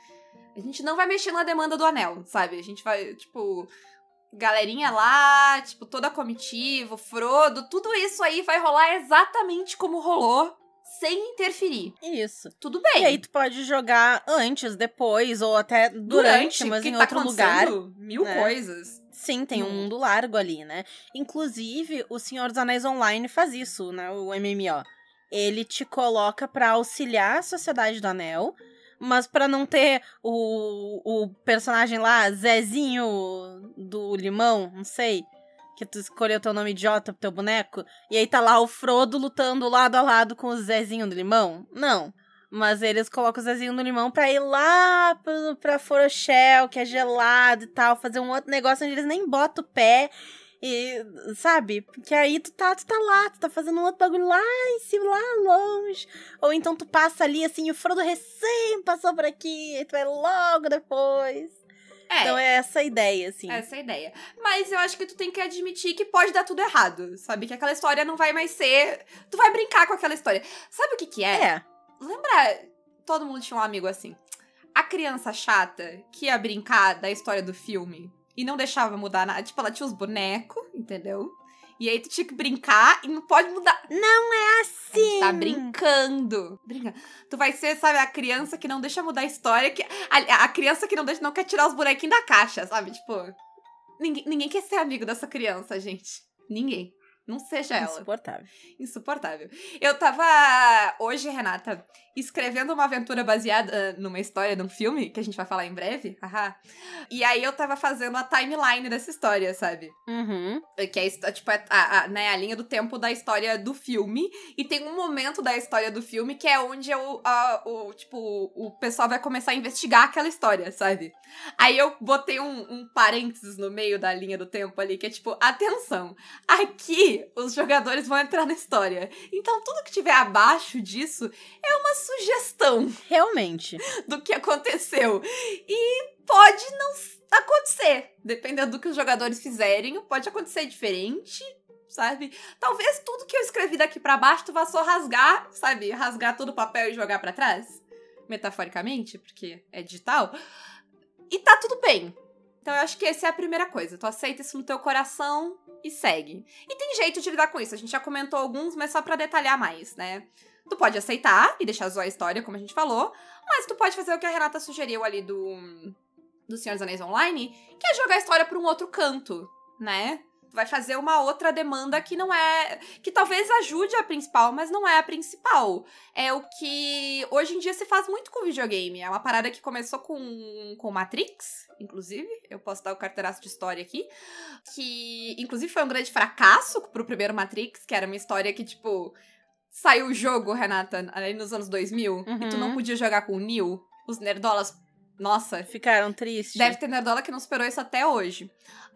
A 0.56 0.60
gente 0.60 0.82
não 0.82 0.96
vai 0.96 1.06
mexer 1.06 1.30
na 1.30 1.44
demanda 1.44 1.76
do 1.76 1.84
anel, 1.84 2.24
sabe? 2.26 2.58
A 2.58 2.62
gente 2.62 2.82
vai, 2.82 3.14
tipo, 3.14 3.68
galerinha 4.32 4.90
lá, 4.90 5.60
tipo, 5.62 5.86
toda 5.86 6.10
comitiva, 6.10 6.98
Frodo, 6.98 7.68
tudo 7.68 7.92
isso 7.94 8.22
aí 8.24 8.42
vai 8.42 8.58
rolar 8.58 8.96
exatamente 8.96 9.76
como 9.76 10.00
rolou, 10.00 10.56
sem 10.98 11.32
interferir. 11.32 11.94
Isso. 12.02 12.50
Tudo 12.58 12.80
bem. 12.80 13.02
E 13.02 13.06
aí 13.06 13.18
tu 13.18 13.30
pode 13.30 13.64
jogar 13.64 14.22
antes, 14.26 14.76
depois, 14.76 15.40
ou 15.40 15.56
até 15.56 15.88
durante, 15.88 16.08
durante 16.08 16.64
mas 16.64 16.84
em 16.84 16.92
tá 16.92 16.98
outro 17.00 17.20
lugar. 17.20 17.66
Mil 17.96 18.24
né? 18.24 18.40
coisas. 18.40 19.02
Sim, 19.12 19.44
tem 19.44 19.62
um 19.62 19.70
mundo 19.70 19.96
largo 19.96 20.36
ali, 20.36 20.64
né? 20.64 20.84
Inclusive, 21.14 22.04
o 22.08 22.18
Senhor 22.18 22.48
dos 22.48 22.58
Anéis 22.58 22.84
Online 22.84 23.28
faz 23.28 23.52
isso, 23.52 23.92
né? 23.92 24.10
O 24.10 24.28
MMO. 24.28 24.84
Ele 25.30 25.64
te 25.64 25.84
coloca 25.84 26.48
para 26.48 26.70
auxiliar 26.70 27.38
a 27.38 27.42
Sociedade 27.42 28.00
do 28.00 28.06
Anel, 28.06 28.54
mas 28.98 29.26
para 29.26 29.46
não 29.46 29.66
ter 29.66 30.02
o, 30.22 31.22
o 31.24 31.28
personagem 31.44 31.98
lá, 31.98 32.30
Zezinho 32.30 33.72
do 33.76 34.16
Limão, 34.16 34.72
não 34.74 34.84
sei, 34.84 35.24
que 35.78 35.86
tu 35.86 36.00
escolheu 36.00 36.40
teu 36.40 36.52
nome 36.52 36.72
idiota 36.72 37.12
pro 37.12 37.20
teu 37.20 37.30
boneco, 37.30 37.84
e 38.10 38.16
aí 38.16 38.26
tá 38.26 38.40
lá 38.40 38.58
o 38.58 38.66
Frodo 38.66 39.16
lutando 39.16 39.68
lado 39.68 39.94
a 39.94 40.02
lado 40.02 40.34
com 40.34 40.48
o 40.48 40.56
Zezinho 40.56 41.06
do 41.06 41.14
Limão. 41.14 41.64
Não. 41.72 42.12
Mas 42.50 42.82
eles 42.82 43.08
colocam 43.08 43.40
o 43.40 43.44
Zezinho 43.44 43.74
no 43.74 43.82
limão 43.82 44.10
pra 44.10 44.32
ir 44.32 44.38
lá 44.38 45.14
pro, 45.22 45.54
pra 45.56 45.78
Forochel, 45.78 46.66
que 46.68 46.78
é 46.78 46.84
gelado 46.84 47.64
e 47.64 47.66
tal, 47.66 47.94
fazer 47.94 48.20
um 48.20 48.30
outro 48.30 48.50
negócio 48.50 48.86
onde 48.86 48.94
eles 48.94 49.04
nem 49.04 49.28
botam 49.28 49.62
o 49.62 49.68
pé. 49.68 50.10
E, 50.60 51.04
sabe? 51.36 51.82
Porque 51.82 52.14
aí 52.14 52.40
tu 52.40 52.50
tá, 52.52 52.74
tu 52.74 52.86
tá 52.86 52.98
lá, 52.98 53.30
tu 53.30 53.38
tá 53.38 53.50
fazendo 53.50 53.78
um 53.78 53.84
outro 53.84 53.98
bagulho 53.98 54.26
lá 54.26 54.40
em 54.74 54.80
cima, 54.80 55.04
lá 55.04 55.20
longe. 55.44 56.08
Ou 56.40 56.52
então 56.52 56.74
tu 56.74 56.86
passa 56.86 57.24
ali, 57.24 57.44
assim, 57.44 57.70
o 57.70 57.74
Frodo 57.74 58.00
recém 58.00 58.82
passou 58.82 59.14
por 59.14 59.26
aqui, 59.26 59.76
e 59.76 59.84
tu 59.84 59.92
vai 59.92 60.04
logo 60.04 60.68
depois. 60.70 61.57
É, 62.10 62.22
Então 62.22 62.38
é 62.38 62.54
essa 62.56 62.80
a 62.80 62.84
ideia, 62.84 63.28
assim. 63.28 63.50
essa 63.50 63.76
é 63.76 63.80
ideia. 63.80 64.12
Mas 64.42 64.72
eu 64.72 64.78
acho 64.78 64.96
que 64.96 65.06
tu 65.06 65.14
tem 65.16 65.30
que 65.30 65.40
admitir 65.40 65.94
que 65.94 66.04
pode 66.04 66.32
dar 66.32 66.44
tudo 66.44 66.60
errado, 66.62 67.16
sabe? 67.18 67.46
Que 67.46 67.54
aquela 67.54 67.72
história 67.72 68.04
não 68.04 68.16
vai 68.16 68.32
mais 68.32 68.50
ser. 68.52 69.04
Tu 69.30 69.36
vai 69.36 69.50
brincar 69.52 69.86
com 69.86 69.92
aquela 69.94 70.14
história. 70.14 70.42
Sabe 70.70 70.94
o 70.94 70.96
que 70.96 71.06
que 71.06 71.24
é? 71.24 71.42
É. 71.44 71.64
Lembra? 72.00 72.68
Todo 73.04 73.26
mundo 73.26 73.40
tinha 73.40 73.58
um 73.58 73.62
amigo 73.62 73.86
assim. 73.86 74.16
A 74.74 74.82
criança 74.82 75.32
chata 75.32 76.02
que 76.12 76.26
ia 76.26 76.38
brincar 76.38 76.94
da 76.94 77.10
história 77.10 77.42
do 77.42 77.52
filme 77.52 78.10
e 78.36 78.44
não 78.44 78.56
deixava 78.56 78.96
mudar 78.96 79.26
nada. 79.26 79.42
Tipo, 79.42 79.60
ela 79.60 79.70
tinha 79.70 79.86
os 79.86 79.92
bonecos, 79.92 80.62
entendeu? 80.74 81.30
E 81.80 81.88
aí 81.88 82.00
tu 82.00 82.08
tinha 82.08 82.26
que 82.26 82.34
brincar 82.34 83.00
e 83.04 83.08
não 83.08 83.22
pode 83.22 83.50
mudar. 83.50 83.80
A 84.60 84.64
Sim. 84.64 85.00
gente 85.00 85.20
tá 85.20 85.32
brincando. 85.32 86.60
Brincando. 86.66 86.98
Tu 87.30 87.36
vai 87.36 87.52
ser, 87.52 87.76
sabe, 87.76 87.98
a 87.98 88.06
criança 88.06 88.58
que 88.58 88.66
não 88.66 88.80
deixa 88.80 89.02
mudar 89.02 89.20
a 89.20 89.26
história. 89.26 89.70
Que, 89.70 89.84
a, 90.10 90.44
a 90.44 90.48
criança 90.48 90.88
que 90.88 90.96
não, 90.96 91.04
deixa, 91.04 91.22
não 91.22 91.32
quer 91.32 91.44
tirar 91.44 91.68
os 91.68 91.74
bonequinhos 91.74 92.16
da 92.16 92.22
caixa, 92.22 92.66
sabe? 92.66 92.90
Tipo. 92.90 93.14
Ninguém, 94.00 94.24
ninguém 94.26 94.48
quer 94.48 94.62
ser 94.62 94.76
amigo 94.76 95.04
dessa 95.04 95.26
criança, 95.26 95.78
gente. 95.78 96.22
Ninguém. 96.48 96.92
Não 97.28 97.38
seja 97.38 97.76
ela. 97.76 97.90
Insuportável. 97.90 98.46
Insuportável. 98.80 99.50
Eu 99.80 99.94
tava 99.98 100.24
hoje, 100.98 101.28
Renata, 101.28 101.84
escrevendo 102.16 102.72
uma 102.72 102.84
aventura 102.84 103.22
baseada 103.22 103.92
numa 103.98 104.18
história 104.18 104.56
de 104.56 104.62
um 104.62 104.68
filme, 104.68 105.10
que 105.10 105.20
a 105.20 105.22
gente 105.22 105.36
vai 105.36 105.46
falar 105.46 105.66
em 105.66 105.74
breve. 105.74 106.16
Haha. 106.20 106.56
E 107.10 107.22
aí 107.22 107.44
eu 107.44 107.52
tava 107.52 107.76
fazendo 107.76 108.16
a 108.16 108.24
timeline 108.24 108.88
dessa 108.88 109.10
história, 109.10 109.52
sabe? 109.54 109.88
Uhum. 110.08 110.60
Que 110.92 110.98
é 110.98 111.06
histó- 111.06 111.30
tipo, 111.30 111.50
a, 111.50 111.62
a, 111.70 112.00
a- 112.04 112.08
né, 112.08 112.30
a 112.30 112.36
linha 112.36 112.56
do 112.56 112.64
tempo 112.64 112.98
da 112.98 113.12
história 113.12 113.56
do 113.58 113.72
filme. 113.74 114.28
E 114.56 114.64
tem 114.64 114.88
um 114.88 114.96
momento 114.96 115.42
da 115.42 115.56
história 115.56 115.90
do 115.92 116.02
filme 116.02 116.34
que 116.34 116.48
é 116.48 116.58
onde 116.58 116.90
eu, 116.90 117.20
a- 117.24 117.62
o, 117.66 117.92
tipo, 117.92 118.18
o 118.56 118.70
pessoal 118.80 119.08
vai 119.08 119.20
começar 119.20 119.52
a 119.52 119.54
investigar 119.54 120.04
aquela 120.04 120.26
história, 120.28 120.72
sabe? 120.72 121.12
Aí 121.58 121.76
eu 121.78 121.94
botei 122.00 122.40
um, 122.40 122.60
um 122.72 122.88
parênteses 122.92 123.56
no 123.58 123.70
meio 123.70 123.98
da 123.98 124.12
linha 124.14 124.38
do 124.38 124.46
tempo 124.46 124.80
ali, 124.80 124.96
que 124.98 125.06
é 125.06 125.10
tipo, 125.10 125.36
atenção, 125.40 126.16
aqui 126.48 127.17
os 127.34 127.54
jogadores 127.54 128.08
vão 128.08 128.18
entrar 128.18 128.46
na 128.46 128.52
história. 128.52 129.10
Então 129.32 129.62
tudo 129.62 129.84
que 129.84 129.92
tiver 129.92 130.12
abaixo 130.12 130.80
disso 130.80 131.30
é 131.64 131.76
uma 131.76 131.94
sugestão 131.94 132.92
Realmente. 133.08 133.76
do 134.06 134.20
que 134.20 134.32
aconteceu. 134.32 135.22
E 135.68 136.04
pode 136.26 136.64
não 136.72 136.92
acontecer. 137.30 138.14
Dependendo 138.24 138.72
do 138.72 138.80
que 138.80 138.88
os 138.88 138.96
jogadores 138.96 139.40
fizerem, 139.40 140.00
pode 140.02 140.28
acontecer 140.28 140.66
diferente, 140.66 141.44
sabe? 141.88 142.32
Talvez 142.60 143.02
tudo 143.04 143.26
que 143.26 143.36
eu 143.36 143.42
escrevi 143.42 143.76
daqui 143.76 144.00
pra 144.00 144.16
baixo 144.16 144.46
tu 144.46 144.52
vá 144.52 144.66
só 144.66 144.82
rasgar, 144.82 145.48
sabe? 145.52 145.90
Rasgar 145.90 146.36
todo 146.36 146.50
o 146.50 146.54
papel 146.54 146.90
e 146.90 146.94
jogar 146.94 147.18
pra 147.18 147.32
trás. 147.32 147.82
Metaforicamente, 148.28 149.18
porque 149.18 149.64
é 149.72 149.82
digital. 149.82 150.34
E 151.30 151.38
tá 151.38 151.56
tudo 151.56 151.80
bem. 151.80 152.14
Então 152.68 152.76
eu 152.76 152.82
acho 152.82 152.98
que 152.98 153.06
essa 153.06 153.26
é 153.26 153.30
a 153.30 153.32
primeira 153.32 153.64
coisa. 153.64 153.96
Tu 153.96 154.06
aceita 154.06 154.42
isso 154.42 154.58
no 154.58 154.62
teu 154.62 154.78
coração 154.78 155.56
e 155.82 155.90
segue. 155.90 156.44
E 156.68 156.76
tem 156.76 156.96
jeito 156.96 157.18
de 157.18 157.30
lidar 157.30 157.46
com 157.46 157.58
isso. 157.58 157.74
A 157.74 157.78
gente 157.78 157.90
já 157.90 157.98
comentou 157.98 158.38
alguns, 158.38 158.76
mas 158.76 158.90
só 158.90 159.00
pra 159.00 159.16
detalhar 159.16 159.58
mais, 159.58 159.96
né? 159.96 160.26
Tu 160.68 160.76
pode 160.76 160.98
aceitar 160.98 161.56
e 161.58 161.64
deixar 161.64 161.88
zoar 161.88 162.04
a 162.04 162.08
história, 162.08 162.42
como 162.42 162.58
a 162.58 162.60
gente 162.60 162.74
falou. 162.74 163.10
Mas 163.48 163.64
tu 163.64 163.74
pode 163.74 163.96
fazer 163.96 164.12
o 164.12 164.18
que 164.18 164.26
a 164.26 164.28
Renata 164.28 164.60
sugeriu 164.60 165.02
ali 165.02 165.22
do, 165.22 165.56
do 166.46 166.58
Senhor 166.58 166.74
dos 166.74 166.82
Anéis 166.82 167.00
Online, 167.00 167.48
que 167.80 167.86
é 167.86 167.94
jogar 167.94 168.16
a 168.16 168.18
história 168.18 168.44
pra 168.44 168.58
um 168.58 168.64
outro 168.66 168.86
canto, 168.88 169.48
né? 169.80 170.22
Vai 170.52 170.66
fazer 170.66 170.96
uma 170.96 171.20
outra 171.22 171.52
demanda 171.52 172.00
que 172.00 172.16
não 172.16 172.32
é. 172.32 172.78
que 173.02 173.10
talvez 173.12 173.50
ajude 173.60 173.94
a 173.96 174.02
principal, 174.02 174.52
mas 174.52 174.70
não 174.70 174.86
é 174.88 174.98
a 174.98 175.02
principal. 175.02 175.84
É 176.14 176.32
o 176.32 176.42
que 176.58 177.26
hoje 177.30 177.54
em 177.54 177.58
dia 177.58 177.74
se 177.74 177.84
faz 177.84 178.08
muito 178.08 178.30
com 178.30 178.44
videogame. 178.44 179.00
É 179.00 179.08
uma 179.08 179.20
parada 179.20 179.50
que 179.50 179.60
começou 179.60 179.98
com, 179.98 180.74
com 180.78 180.90
Matrix, 180.90 181.66
inclusive. 181.78 182.28
Eu 182.50 182.58
posso 182.58 182.82
dar 182.82 182.92
o 182.92 182.96
carteiraço 182.96 183.40
de 183.40 183.48
história 183.48 183.82
aqui. 183.82 184.04
Que, 184.74 185.34
inclusive, 185.38 185.72
foi 185.72 185.82
um 185.84 185.88
grande 185.88 186.10
fracasso 186.10 186.80
pro 186.88 187.04
primeiro 187.04 187.34
Matrix, 187.34 187.84
que 187.86 187.94
era 187.94 188.06
uma 188.06 188.16
história 188.16 188.52
que, 188.52 188.64
tipo. 188.64 189.14
Saiu 189.70 190.06
o 190.06 190.14
jogo, 190.14 190.54
Renata, 190.54 191.08
ali 191.12 191.34
nos 191.34 191.52
anos 191.52 191.68
2000, 191.68 192.20
e 192.20 192.24
tu 192.48 192.54
Uhum. 192.54 192.58
não 192.60 192.74
podia 192.74 192.96
jogar 192.96 193.22
com 193.22 193.36
o 193.36 193.38
Neil. 193.38 193.78
Os 194.08 194.18
nerdolas. 194.18 194.74
Nossa, 195.20 195.62
Ficaram 195.62 196.12
tristes. 196.12 196.56
Deve 196.56 196.76
ter 196.78 196.88
nerdola 196.88 197.20
que 197.22 197.30
não 197.30 197.38
superou 197.40 197.66
isso 197.66 197.80
até 197.80 198.06
hoje. 198.06 198.50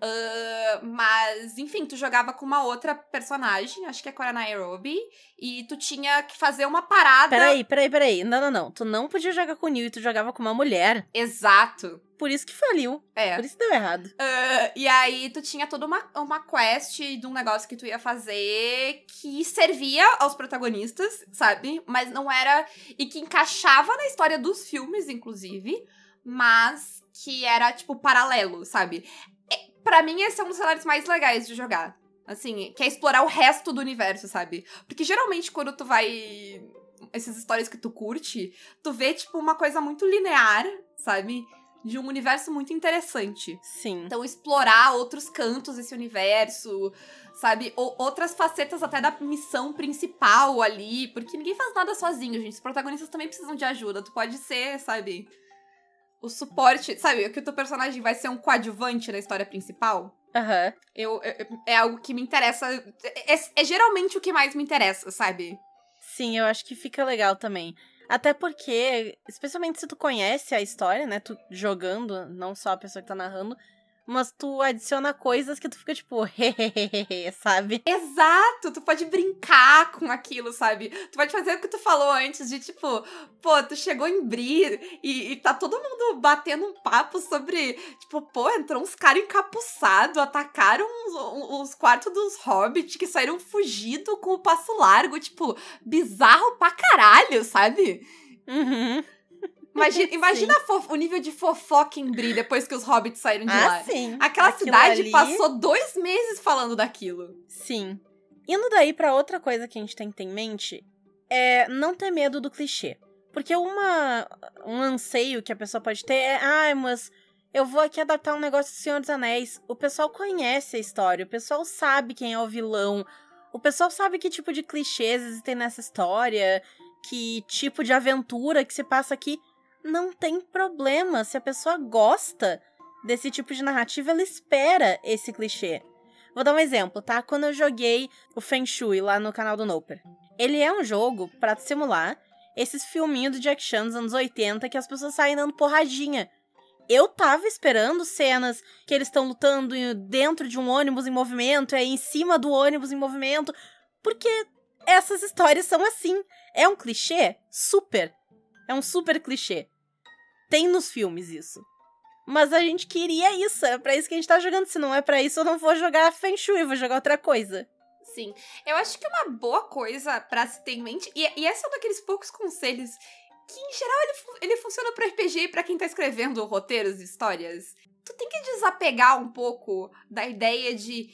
Ah, 0.04 0.80
mas, 0.82 1.56
enfim, 1.58 1.86
tu 1.86 1.96
jogava 1.96 2.32
com 2.32 2.44
uma 2.44 2.64
outra 2.64 2.92
personagem, 2.92 3.86
acho 3.86 4.02
que 4.02 4.08
é 4.08 4.12
com 4.12 4.24
a 4.24 4.32
Nairobi, 4.32 4.98
e 5.38 5.62
tu 5.68 5.76
tinha 5.76 6.24
que 6.24 6.36
fazer 6.36 6.66
uma 6.66 6.82
parada. 6.82 7.36
Peraí, 7.36 7.62
peraí, 7.62 7.88
peraí. 7.88 8.24
Não, 8.24 8.40
não, 8.40 8.50
não. 8.50 8.70
Tu 8.72 8.84
não 8.84 9.06
podia 9.06 9.30
jogar 9.30 9.54
com 9.54 9.66
o 9.66 9.68
Neil 9.68 9.86
e 9.86 9.90
tu 9.90 10.00
jogava 10.00 10.32
com 10.32 10.42
uma 10.42 10.52
mulher. 10.52 11.08
Exato. 11.14 12.00
Por 12.18 12.30
isso 12.30 12.44
que 12.44 12.52
faliu. 12.52 13.02
É. 13.14 13.36
Por 13.36 13.44
isso 13.44 13.56
que 13.56 13.64
deu 13.64 13.74
errado. 13.74 14.12
Ah, 14.18 14.72
e 14.74 14.88
aí 14.88 15.30
tu 15.30 15.40
tinha 15.40 15.68
toda 15.68 15.86
uma, 15.86 16.02
uma 16.16 16.40
quest 16.40 16.98
de 16.98 17.26
um 17.26 17.32
negócio 17.32 17.68
que 17.68 17.76
tu 17.76 17.86
ia 17.86 17.98
fazer 17.98 19.04
que 19.06 19.44
servia 19.44 20.04
aos 20.18 20.34
protagonistas, 20.34 21.24
sabe? 21.32 21.80
Mas 21.86 22.10
não 22.10 22.30
era. 22.30 22.66
E 22.98 23.06
que 23.06 23.20
encaixava 23.20 23.96
na 23.96 24.06
história 24.06 24.38
dos 24.38 24.68
filmes, 24.68 25.08
inclusive, 25.08 25.84
mas 26.24 27.02
que 27.12 27.44
era, 27.44 27.72
tipo, 27.72 27.94
paralelo, 27.96 28.64
sabe? 28.64 29.04
Pra 29.82 30.02
mim, 30.02 30.20
esse 30.22 30.40
é 30.40 30.44
um 30.44 30.48
dos 30.48 30.56
cenários 30.56 30.84
mais 30.84 31.06
legais 31.06 31.46
de 31.46 31.54
jogar. 31.54 32.00
Assim, 32.26 32.72
que 32.76 32.82
é 32.82 32.86
explorar 32.86 33.22
o 33.22 33.26
resto 33.26 33.72
do 33.72 33.80
universo, 33.80 34.28
sabe? 34.28 34.64
Porque 34.86 35.04
geralmente 35.04 35.50
quando 35.50 35.76
tu 35.76 35.84
vai. 35.84 36.64
Essas 37.12 37.36
histórias 37.36 37.68
que 37.68 37.76
tu 37.76 37.90
curte, 37.90 38.54
tu 38.80 38.92
vê, 38.92 39.12
tipo, 39.12 39.36
uma 39.36 39.56
coisa 39.56 39.80
muito 39.80 40.06
linear, 40.06 40.64
sabe? 40.96 41.44
De 41.84 41.98
um 41.98 42.06
universo 42.06 42.52
muito 42.52 42.72
interessante. 42.72 43.58
Sim. 43.60 44.04
Então, 44.06 44.24
explorar 44.24 44.92
outros 44.94 45.28
cantos 45.28 45.74
desse 45.74 45.92
universo, 45.92 46.92
sabe? 47.34 47.72
Ou 47.74 47.96
outras 47.98 48.34
facetas 48.34 48.84
até 48.84 49.00
da 49.00 49.10
missão 49.20 49.72
principal 49.72 50.62
ali, 50.62 51.08
porque 51.08 51.36
ninguém 51.36 51.56
faz 51.56 51.74
nada 51.74 51.92
sozinho, 51.96 52.40
gente. 52.40 52.52
Os 52.52 52.60
protagonistas 52.60 53.08
também 53.08 53.26
precisam 53.26 53.56
de 53.56 53.64
ajuda. 53.64 54.00
Tu 54.00 54.12
pode 54.12 54.38
ser, 54.38 54.78
sabe? 54.78 55.28
O 56.22 56.28
suporte, 56.28 56.96
sabe? 56.98 57.28
Que 57.30 57.40
o 57.40 57.44
teu 57.44 57.52
personagem 57.52 58.00
vai 58.00 58.14
ser 58.14 58.28
um 58.28 58.36
coadjuvante 58.38 59.10
na 59.10 59.18
história 59.18 59.44
principal. 59.44 60.16
Aham. 60.34 60.72
Eu, 60.94 61.20
eu- 61.22 61.46
é 61.66 61.76
algo 61.76 62.00
que 62.00 62.14
me 62.14 62.22
interessa. 62.22 62.66
É, 63.04 63.34
é 63.60 63.64
geralmente 63.64 64.16
o 64.16 64.20
que 64.20 64.32
mais 64.32 64.54
me 64.54 64.62
interessa, 64.62 65.10
sabe? 65.10 65.58
Sim, 66.00 66.38
eu 66.38 66.44
acho 66.44 66.64
que 66.64 66.74
fica 66.74 67.04
legal 67.04 67.34
também. 67.36 67.74
Até 68.08 68.32
porque, 68.32 69.18
especialmente 69.28 69.80
se 69.80 69.86
tu 69.86 69.96
conhece 69.96 70.54
a 70.54 70.60
história, 70.60 71.06
né? 71.06 71.18
Tu 71.20 71.36
jogando, 71.50 72.26
não 72.28 72.54
só 72.54 72.70
a 72.70 72.76
pessoa 72.76 73.02
que 73.02 73.08
tá 73.08 73.14
narrando, 73.14 73.56
mas 74.12 74.30
tu 74.30 74.60
adiciona 74.60 75.14
coisas 75.14 75.58
que 75.58 75.68
tu 75.68 75.78
fica 75.78 75.94
tipo, 75.94 76.16
sabe? 77.42 77.82
Exato, 77.84 78.70
tu 78.72 78.80
pode 78.80 79.04
brincar 79.06 79.90
com 79.92 80.10
aquilo, 80.10 80.52
sabe? 80.52 80.90
Tu 80.90 81.16
pode 81.16 81.32
fazer 81.32 81.54
o 81.54 81.60
que 81.60 81.68
tu 81.68 81.78
falou 81.78 82.12
antes 82.12 82.48
de 82.48 82.60
tipo, 82.60 83.04
pô, 83.40 83.62
tu 83.62 83.74
chegou 83.74 84.06
em 84.06 84.22
Bri 84.22 85.00
e, 85.02 85.32
e 85.32 85.36
tá 85.36 85.54
todo 85.54 85.80
mundo 85.80 86.20
batendo 86.20 86.66
um 86.66 86.74
papo 86.74 87.18
sobre, 87.20 87.74
tipo, 87.98 88.22
pô, 88.22 88.50
entrou 88.50 88.82
uns 88.82 88.94
caras 88.94 89.22
encapuçados, 89.22 90.18
atacaram 90.18 90.86
os, 91.06 91.68
os 91.68 91.74
quartos 91.74 92.12
dos 92.12 92.36
hobbits 92.36 92.96
que 92.96 93.06
saíram 93.06 93.40
fugido 93.40 94.16
com 94.18 94.34
o 94.34 94.38
passo 94.38 94.76
largo, 94.76 95.18
tipo, 95.18 95.56
bizarro 95.84 96.56
pra 96.56 96.70
caralho, 96.70 97.42
sabe? 97.42 98.06
Uhum. 98.46 99.02
Imagina, 99.82 100.12
imagina 100.12 100.54
o 100.90 100.94
nível 100.96 101.18
de 101.18 101.32
fofoca 101.32 101.98
em 101.98 102.10
Bri 102.10 102.34
depois 102.34 102.68
que 102.68 102.74
os 102.74 102.82
hobbits 102.84 103.20
saíram 103.20 103.46
de 103.46 103.52
lá. 103.52 103.78
Ah, 103.78 103.82
sim. 103.84 104.16
Aquela 104.20 104.48
Aquilo 104.48 104.66
cidade 104.66 105.00
ali- 105.00 105.10
passou 105.10 105.58
dois 105.58 105.96
meses 105.96 106.40
falando 106.40 106.76
daquilo. 106.76 107.34
Sim. 107.48 107.98
Indo 108.46 108.68
daí 108.68 108.92
pra 108.92 109.14
outra 109.14 109.40
coisa 109.40 109.66
que 109.66 109.78
a 109.78 109.80
gente 109.80 109.96
tem 109.96 110.10
que 110.10 110.16
ter 110.16 110.24
em 110.24 110.28
mente 110.32 110.84
é 111.30 111.66
não 111.68 111.94
ter 111.94 112.10
medo 112.10 112.40
do 112.40 112.50
clichê. 112.50 112.98
Porque 113.32 113.56
uma, 113.56 114.28
um 114.66 114.78
anseio 114.82 115.42
que 115.42 115.52
a 115.52 115.56
pessoa 115.56 115.80
pode 115.80 116.04
ter 116.04 116.14
é, 116.16 116.36
ai, 116.36 116.74
mas 116.74 117.10
eu 117.54 117.64
vou 117.64 117.80
aqui 117.80 117.98
adaptar 117.98 118.34
um 118.34 118.40
negócio 118.40 118.72
do 118.72 118.76
Senhor 118.76 119.00
dos 119.00 119.08
Anéis. 119.08 119.58
O 119.66 119.74
pessoal 119.74 120.10
conhece 120.10 120.76
a 120.76 120.80
história, 120.80 121.24
o 121.24 121.28
pessoal 121.28 121.64
sabe 121.64 122.12
quem 122.12 122.34
é 122.34 122.38
o 122.38 122.46
vilão, 122.46 123.06
o 123.52 123.58
pessoal 123.58 123.90
sabe 123.90 124.18
que 124.18 124.28
tipo 124.28 124.52
de 124.52 124.62
clichês 124.62 125.22
existem 125.22 125.54
nessa 125.54 125.80
história, 125.80 126.62
que 127.08 127.42
tipo 127.48 127.82
de 127.82 127.92
aventura 127.92 128.64
que 128.66 128.74
se 128.74 128.84
passa 128.84 129.14
aqui. 129.14 129.40
Não 129.84 130.12
tem 130.12 130.40
problema. 130.40 131.24
Se 131.24 131.36
a 131.36 131.40
pessoa 131.40 131.76
gosta 131.76 132.62
desse 133.04 133.30
tipo 133.30 133.52
de 133.54 133.62
narrativa, 133.62 134.10
ela 134.10 134.22
espera 134.22 134.98
esse 135.02 135.32
clichê. 135.32 135.82
Vou 136.34 136.44
dar 136.44 136.54
um 136.54 136.58
exemplo, 136.58 137.02
tá? 137.02 137.20
Quando 137.22 137.44
eu 137.44 137.52
joguei 137.52 138.08
o 138.34 138.40
Feng 138.40 138.64
Shui 138.64 139.00
lá 139.00 139.18
no 139.18 139.32
canal 139.32 139.56
do 139.56 139.66
Noper. 139.66 140.00
Ele 140.38 140.60
é 140.60 140.72
um 140.72 140.82
jogo 140.82 141.28
te 141.28 141.62
simular 141.62 142.18
esses 142.56 142.84
filminhos 142.84 143.36
do 143.36 143.40
Jack 143.40 143.62
Chan 143.62 143.86
dos 143.86 143.96
anos 143.96 144.12
80 144.12 144.68
que 144.68 144.78
as 144.78 144.86
pessoas 144.86 145.14
saem 145.14 145.36
dando 145.36 145.54
porradinha. 145.54 146.30
Eu 146.88 147.08
tava 147.08 147.46
esperando 147.46 148.04
cenas 148.04 148.62
que 148.86 148.94
eles 148.94 149.08
estão 149.08 149.28
lutando 149.28 149.74
dentro 149.94 150.48
de 150.48 150.58
um 150.58 150.68
ônibus 150.68 151.06
em 151.06 151.10
movimento, 151.10 151.74
é 151.74 151.84
em 151.84 151.96
cima 151.96 152.38
do 152.38 152.50
ônibus 152.50 152.92
em 152.92 152.96
movimento, 152.96 153.54
porque 154.02 154.28
essas 154.86 155.22
histórias 155.22 155.66
são 155.66 155.82
assim. 155.84 156.22
É 156.54 156.66
um 156.66 156.76
clichê? 156.76 157.36
Super. 157.50 158.12
É 158.68 158.74
um 158.74 158.82
super 158.82 159.20
clichê. 159.20 159.68
Tem 160.52 160.68
nos 160.68 160.90
filmes 160.90 161.30
isso. 161.30 161.64
Mas 162.26 162.52
a 162.52 162.60
gente 162.60 162.86
queria 162.86 163.32
isso, 163.42 163.64
é 163.64 163.78
pra 163.78 163.96
isso 163.96 164.06
que 164.06 164.14
a 164.14 164.18
gente 164.18 164.28
tá 164.28 164.38
jogando. 164.38 164.66
Se 164.66 164.78
não 164.78 164.94
é 164.94 165.00
para 165.00 165.22
isso, 165.22 165.40
eu 165.40 165.44
não 165.44 165.56
vou 165.56 165.74
jogar 165.74 166.12
Feng 166.12 166.36
Shui, 166.36 166.66
vou 166.66 166.76
jogar 166.76 166.96
outra 166.96 167.16
coisa. 167.16 167.66
Sim. 168.14 168.34
Eu 168.66 168.76
acho 168.76 168.98
que 168.98 169.06
uma 169.06 169.30
boa 169.30 169.62
coisa 169.62 170.20
para 170.20 170.46
se 170.46 170.62
ter 170.62 170.72
em 170.72 170.82
mente, 170.82 171.10
e, 171.16 171.40
e 171.40 171.46
esse 171.46 171.64
é 171.64 171.68
um 171.68 171.70
daqueles 171.70 172.02
poucos 172.02 172.30
conselhos 172.30 172.90
que, 173.48 173.58
em 173.58 173.72
geral, 173.72 173.96
ele, 174.02 174.12
ele 174.42 174.56
funciona 174.58 174.92
pro 174.92 175.06
RPG 175.06 175.38
e 175.38 175.48
pra 175.48 175.62
quem 175.62 175.78
tá 175.78 175.86
escrevendo 175.86 176.44
roteiros 176.44 177.00
e 177.00 177.04
histórias. 177.04 177.74
Tu 178.04 178.12
tem 178.12 178.28
que 178.28 178.42
desapegar 178.52 179.22
um 179.22 179.32
pouco 179.32 179.90
da 180.10 180.28
ideia 180.28 180.74
de. 180.74 181.08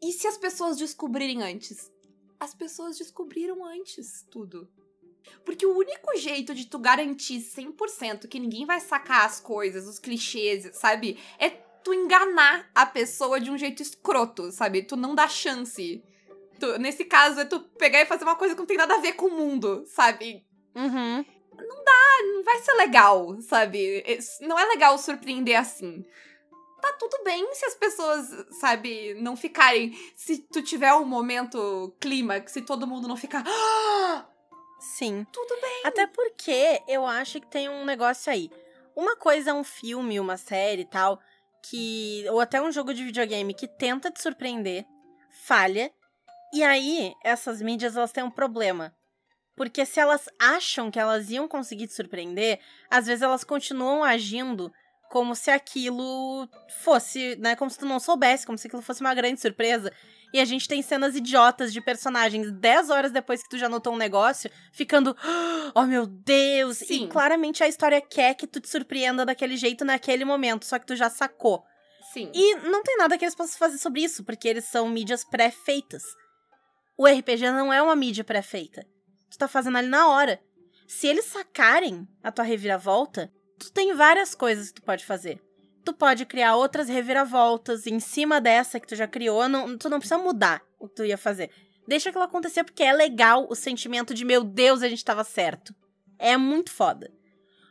E 0.00 0.12
se 0.12 0.28
as 0.28 0.38
pessoas 0.38 0.76
descobrirem 0.76 1.42
antes? 1.42 1.90
As 2.38 2.54
pessoas 2.54 2.96
descobriram 2.96 3.64
antes 3.64 4.24
tudo. 4.30 4.70
Porque 5.44 5.66
o 5.66 5.76
único 5.76 6.16
jeito 6.16 6.54
de 6.54 6.66
tu 6.66 6.78
garantir 6.78 7.40
100% 7.40 8.28
que 8.28 8.38
ninguém 8.38 8.66
vai 8.66 8.80
sacar 8.80 9.24
as 9.24 9.40
coisas, 9.40 9.86
os 9.86 9.98
clichês, 9.98 10.70
sabe? 10.74 11.18
É 11.38 11.50
tu 11.50 11.94
enganar 11.94 12.70
a 12.74 12.84
pessoa 12.86 13.40
de 13.40 13.50
um 13.50 13.58
jeito 13.58 13.82
escroto, 13.82 14.50
sabe? 14.52 14.82
Tu 14.82 14.96
não 14.96 15.14
dá 15.14 15.28
chance. 15.28 16.02
Tu, 16.58 16.78
nesse 16.78 17.04
caso, 17.04 17.40
é 17.40 17.44
tu 17.44 17.60
pegar 17.60 18.02
e 18.02 18.06
fazer 18.06 18.24
uma 18.24 18.36
coisa 18.36 18.54
que 18.54 18.60
não 18.60 18.66
tem 18.66 18.76
nada 18.76 18.94
a 18.94 19.00
ver 19.00 19.14
com 19.14 19.26
o 19.26 19.36
mundo, 19.36 19.84
sabe? 19.86 20.44
Uhum. 20.74 21.24
Não 21.56 21.84
dá, 21.84 22.22
não 22.34 22.42
vai 22.42 22.58
ser 22.58 22.72
legal, 22.74 23.40
sabe? 23.40 24.04
Não 24.42 24.58
é 24.58 24.64
legal 24.66 24.96
surpreender 24.98 25.58
assim 25.58 26.04
tá 26.80 26.92
tudo 26.94 27.22
bem 27.22 27.46
se 27.54 27.64
as 27.66 27.74
pessoas, 27.74 28.46
sabe, 28.58 29.14
não 29.14 29.36
ficarem. 29.36 29.96
Se 30.16 30.38
tu 30.38 30.62
tiver 30.62 30.92
um 30.94 31.04
momento 31.04 31.94
clímax, 32.00 32.52
se 32.52 32.62
todo 32.62 32.86
mundo 32.86 33.06
não 33.06 33.16
ficar. 33.16 33.44
Ah! 33.46 34.26
Sim. 34.80 35.26
Tudo 35.30 35.60
bem. 35.60 35.82
Até 35.84 36.06
porque 36.06 36.82
eu 36.88 37.06
acho 37.06 37.40
que 37.40 37.46
tem 37.46 37.68
um 37.68 37.84
negócio 37.84 38.32
aí. 38.32 38.50
Uma 38.96 39.16
coisa 39.16 39.50
é 39.50 39.54
um 39.54 39.62
filme, 39.62 40.18
uma 40.18 40.36
série 40.36 40.82
e 40.82 40.86
tal, 40.86 41.20
que. 41.62 42.24
Ou 42.30 42.40
até 42.40 42.60
um 42.60 42.72
jogo 42.72 42.92
de 42.92 43.04
videogame 43.04 43.54
que 43.54 43.68
tenta 43.68 44.10
te 44.10 44.20
surpreender, 44.20 44.84
falha. 45.44 45.92
E 46.52 46.62
aí, 46.62 47.14
essas 47.22 47.62
mídias 47.62 47.96
elas 47.96 48.10
têm 48.10 48.24
um 48.24 48.30
problema. 48.30 48.92
Porque 49.54 49.84
se 49.84 50.00
elas 50.00 50.28
acham 50.38 50.90
que 50.90 50.98
elas 50.98 51.30
iam 51.30 51.46
conseguir 51.46 51.86
te 51.86 51.94
surpreender, 51.94 52.58
às 52.90 53.06
vezes 53.06 53.22
elas 53.22 53.44
continuam 53.44 54.02
agindo 54.02 54.72
como 55.10 55.34
se 55.34 55.50
aquilo 55.50 56.48
fosse, 56.82 57.36
né, 57.36 57.56
como 57.56 57.70
se 57.70 57.78
tu 57.78 57.84
não 57.84 58.00
soubesse, 58.00 58.46
como 58.46 58.56
se 58.56 58.68
aquilo 58.68 58.80
fosse 58.80 59.00
uma 59.00 59.14
grande 59.14 59.40
surpresa. 59.40 59.92
E 60.32 60.38
a 60.40 60.44
gente 60.44 60.68
tem 60.68 60.80
cenas 60.80 61.16
idiotas 61.16 61.72
de 61.72 61.80
personagens 61.80 62.50
10 62.52 62.90
horas 62.90 63.10
depois 63.10 63.42
que 63.42 63.48
tu 63.48 63.58
já 63.58 63.68
notou 63.68 63.94
um 63.94 63.96
negócio, 63.96 64.50
ficando, 64.72 65.16
oh 65.74 65.82
meu 65.82 66.06
Deus! 66.06 66.78
Sim. 66.78 67.04
E 67.04 67.08
claramente 67.08 67.62
a 67.64 67.68
história 67.68 68.00
quer 68.00 68.34
que 68.34 68.46
tu 68.46 68.60
te 68.60 68.68
surpreenda 68.68 69.26
daquele 69.26 69.56
jeito 69.56 69.84
naquele 69.84 70.24
momento, 70.24 70.64
só 70.64 70.78
que 70.78 70.86
tu 70.86 70.94
já 70.94 71.10
sacou. 71.10 71.64
Sim. 72.12 72.30
E 72.34 72.56
não 72.56 72.82
tem 72.82 72.96
nada 72.96 73.16
que 73.16 73.24
eles 73.24 73.34
possam 73.34 73.58
fazer 73.58 73.78
sobre 73.78 74.02
isso, 74.02 74.24
porque 74.24 74.48
eles 74.48 74.64
são 74.64 74.88
mídias 74.88 75.24
pré-feitas. 75.24 76.02
O 76.96 77.06
RPG 77.06 77.50
não 77.50 77.72
é 77.72 77.80
uma 77.80 77.96
mídia 77.96 78.24
pré-feita. 78.24 78.86
Tu 79.30 79.38
tá 79.38 79.48
fazendo 79.48 79.78
ali 79.78 79.88
na 79.88 80.08
hora. 80.08 80.40
Se 80.86 81.06
eles 81.06 81.24
sacarem 81.26 82.06
a 82.22 82.32
tua 82.32 82.44
reviravolta, 82.44 83.32
tu 83.58 83.72
tem 83.72 83.94
várias 83.94 84.34
coisas 84.34 84.68
que 84.68 84.80
tu 84.80 84.82
pode 84.82 85.06
fazer. 85.06 85.40
Tu 85.84 85.92
pode 85.94 86.26
criar 86.26 86.56
outras 86.56 86.88
reviravoltas 86.88 87.86
em 87.86 87.98
cima 87.98 88.40
dessa 88.40 88.78
que 88.78 88.86
tu 88.86 88.94
já 88.94 89.06
criou. 89.06 89.48
Não, 89.48 89.76
tu 89.78 89.88
não 89.88 89.98
precisa 89.98 90.18
mudar 90.18 90.62
o 90.78 90.88
que 90.88 90.94
tu 90.94 91.04
ia 91.04 91.16
fazer. 91.16 91.50
Deixa 91.86 92.10
aquilo 92.10 92.24
acontecer 92.24 92.64
porque 92.64 92.82
é 92.82 92.92
legal 92.92 93.46
o 93.50 93.54
sentimento 93.54 94.14
de 94.14 94.24
meu 94.24 94.44
Deus, 94.44 94.82
a 94.82 94.88
gente 94.88 95.04
tava 95.04 95.24
certo. 95.24 95.74
É 96.18 96.36
muito 96.36 96.70
foda. 96.70 97.10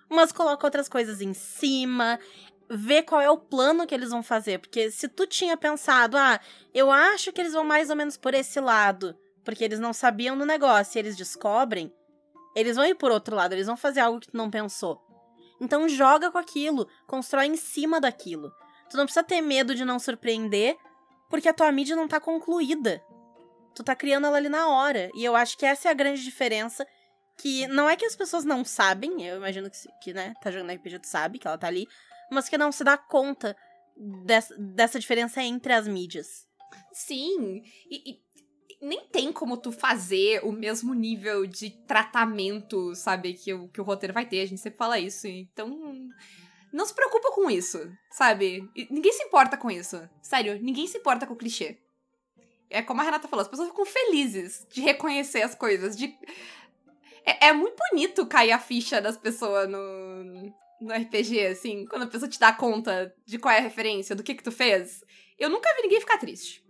Mas 0.10 0.32
coloca 0.32 0.66
outras 0.66 0.90
coisas 0.90 1.22
em 1.22 1.34
cima, 1.34 2.20
vê 2.70 3.02
qual 3.02 3.22
é 3.22 3.30
o 3.30 3.38
plano 3.38 3.86
que 3.86 3.94
eles 3.94 4.10
vão 4.10 4.24
fazer. 4.24 4.60
Porque 4.60 4.92
se 4.92 5.08
tu 5.08 5.28
tinha 5.28 5.56
pensado, 5.56 6.18
ah, 6.18 6.40
eu 6.74 6.92
acho 6.92 7.32
que 7.32 7.40
eles 7.40 7.54
vão 7.54 7.64
mais 7.64 7.90
ou 7.90 7.96
menos 7.96 8.18
por 8.18 8.34
esse 8.34 8.60
lado, 8.60 9.16
porque 9.44 9.64
eles 9.64 9.80
não 9.80 9.94
sabiam 9.94 10.38
do 10.38 10.46
negócio 10.46 10.98
e 10.98 11.00
eles 11.00 11.16
descobrem, 11.16 11.94
eles 12.56 12.76
vão 12.76 12.86
ir 12.86 12.96
por 12.96 13.12
outro 13.12 13.36
lado, 13.36 13.54
eles 13.54 13.68
vão 13.68 13.78
fazer 13.78 14.00
algo 14.00 14.20
que 14.20 14.28
tu 14.28 14.38
não 14.38 14.50
pensou. 14.50 15.02
Então 15.60 15.90
joga 15.90 16.32
com 16.32 16.38
aquilo, 16.38 16.88
constrói 17.06 17.48
em 17.48 17.56
cima 17.56 18.00
daquilo. 18.00 18.52
Tu 18.90 18.98
não 18.98 19.06
precisa 19.06 19.24
ter 19.24 19.42
medo 19.42 19.76
de 19.76 19.86
não 19.86 20.00
surpreender, 20.00 20.78
porque 21.30 21.50
a 21.50 21.54
tua 21.54 21.72
mídia 21.72 21.96
não 21.96 22.08
tá 22.08 22.20
concluída. 22.20 23.04
Tu 23.76 23.84
tá 23.84 23.96
criando 23.96 24.28
ela 24.28 24.38
ali 24.38 24.50
na 24.50 24.68
hora. 24.70 25.10
E 25.14 25.24
eu 25.24 25.36
acho 25.36 25.58
que 25.58 25.66
essa 25.66 25.88
é 25.88 25.92
a 25.92 25.96
grande 25.96 26.24
diferença. 26.24 26.86
Que 27.38 27.68
não 27.68 27.90
é 27.90 27.96
que 27.96 28.06
as 28.06 28.16
pessoas 28.16 28.44
não 28.44 28.66
sabem, 28.66 29.26
eu 29.26 29.38
imagino 29.38 29.70
que, 29.70 29.78
que 30.04 30.14
né, 30.14 30.34
tá 30.42 30.52
jogando 30.52 30.74
RPG, 30.74 31.00
tu 31.00 31.08
sabe 31.08 31.40
que 31.40 31.48
ela 31.48 31.58
tá 31.58 31.68
ali, 31.68 31.88
mas 32.30 32.50
que 32.50 32.58
não 32.58 32.70
se 32.70 32.84
dá 32.84 32.98
conta 32.98 33.56
dessa, 34.26 34.54
dessa 34.58 35.00
diferença 35.00 35.42
entre 35.42 35.72
as 35.72 35.88
mídias. 35.88 36.46
Sim, 36.92 37.62
e, 37.90 38.12
e 38.12 38.22
nem 38.82 39.06
tem 39.08 39.32
como 39.32 39.58
tu 39.58 39.72
fazer 39.72 40.44
o 40.44 40.52
mesmo 40.52 40.94
nível 40.94 41.46
de 41.46 41.70
tratamento, 41.70 42.96
sabe, 42.96 43.34
que 43.34 43.54
o, 43.54 43.68
que 43.68 43.82
o 43.82 43.84
roteiro 43.84 44.14
vai 44.14 44.26
ter. 44.26 44.42
A 44.42 44.46
gente 44.46 44.62
sempre 44.62 44.78
fala 44.78 45.00
isso. 45.00 45.28
Então, 45.28 46.10
não 46.72 46.86
se 46.86 46.94
preocupa 46.94 47.32
com 47.32 47.50
isso, 47.50 47.92
sabe? 48.12 48.70
Ninguém 48.90 49.12
se 49.12 49.24
importa 49.24 49.58
com 49.58 49.70
isso. 49.70 50.10
Sério, 50.22 50.58
ninguém 50.62 50.88
se 50.88 50.98
importa 50.98 51.28
com 51.28 51.34
o 51.34 51.38
clichê. 51.38 51.78
É 52.70 52.82
como 52.82 53.02
a 53.02 53.04
Renata 53.04 53.28
falou, 53.28 53.42
as 53.42 53.48
pessoas 53.50 53.70
ficam 53.70 53.86
felizes 53.86 54.66
de 54.72 54.82
reconhecer 54.82 55.42
as 55.42 55.56
coisas, 55.56 55.98
de... 55.98 56.16
É, 57.26 57.48
é 57.48 57.54
muito 57.54 57.76
bonito 57.92 58.26
cair 58.28 58.52
a 58.52 58.60
ficha 58.60 59.02
das 59.02 59.18
pessoas 59.18 59.68
no, 59.68 60.24
no 60.80 60.94
RPG, 60.94 61.48
assim, 61.48 61.86
quando 61.88 62.04
a 62.04 62.08
pessoa 62.08 62.30
te 62.30 62.40
dá 62.40 62.54
conta 62.54 63.14
de 63.26 63.38
qual 63.40 63.54
é 63.54 63.58
a 63.58 63.62
referência, 63.62 64.16
do 64.16 64.24
que 64.24 64.36
que 64.36 64.44
tu 64.44 64.52
fez. 64.52 65.04
Eu 65.38 65.50
nunca 65.50 65.74
vi 65.76 65.82
ninguém 65.82 66.00
ficar 66.00 66.18
triste 66.18 66.64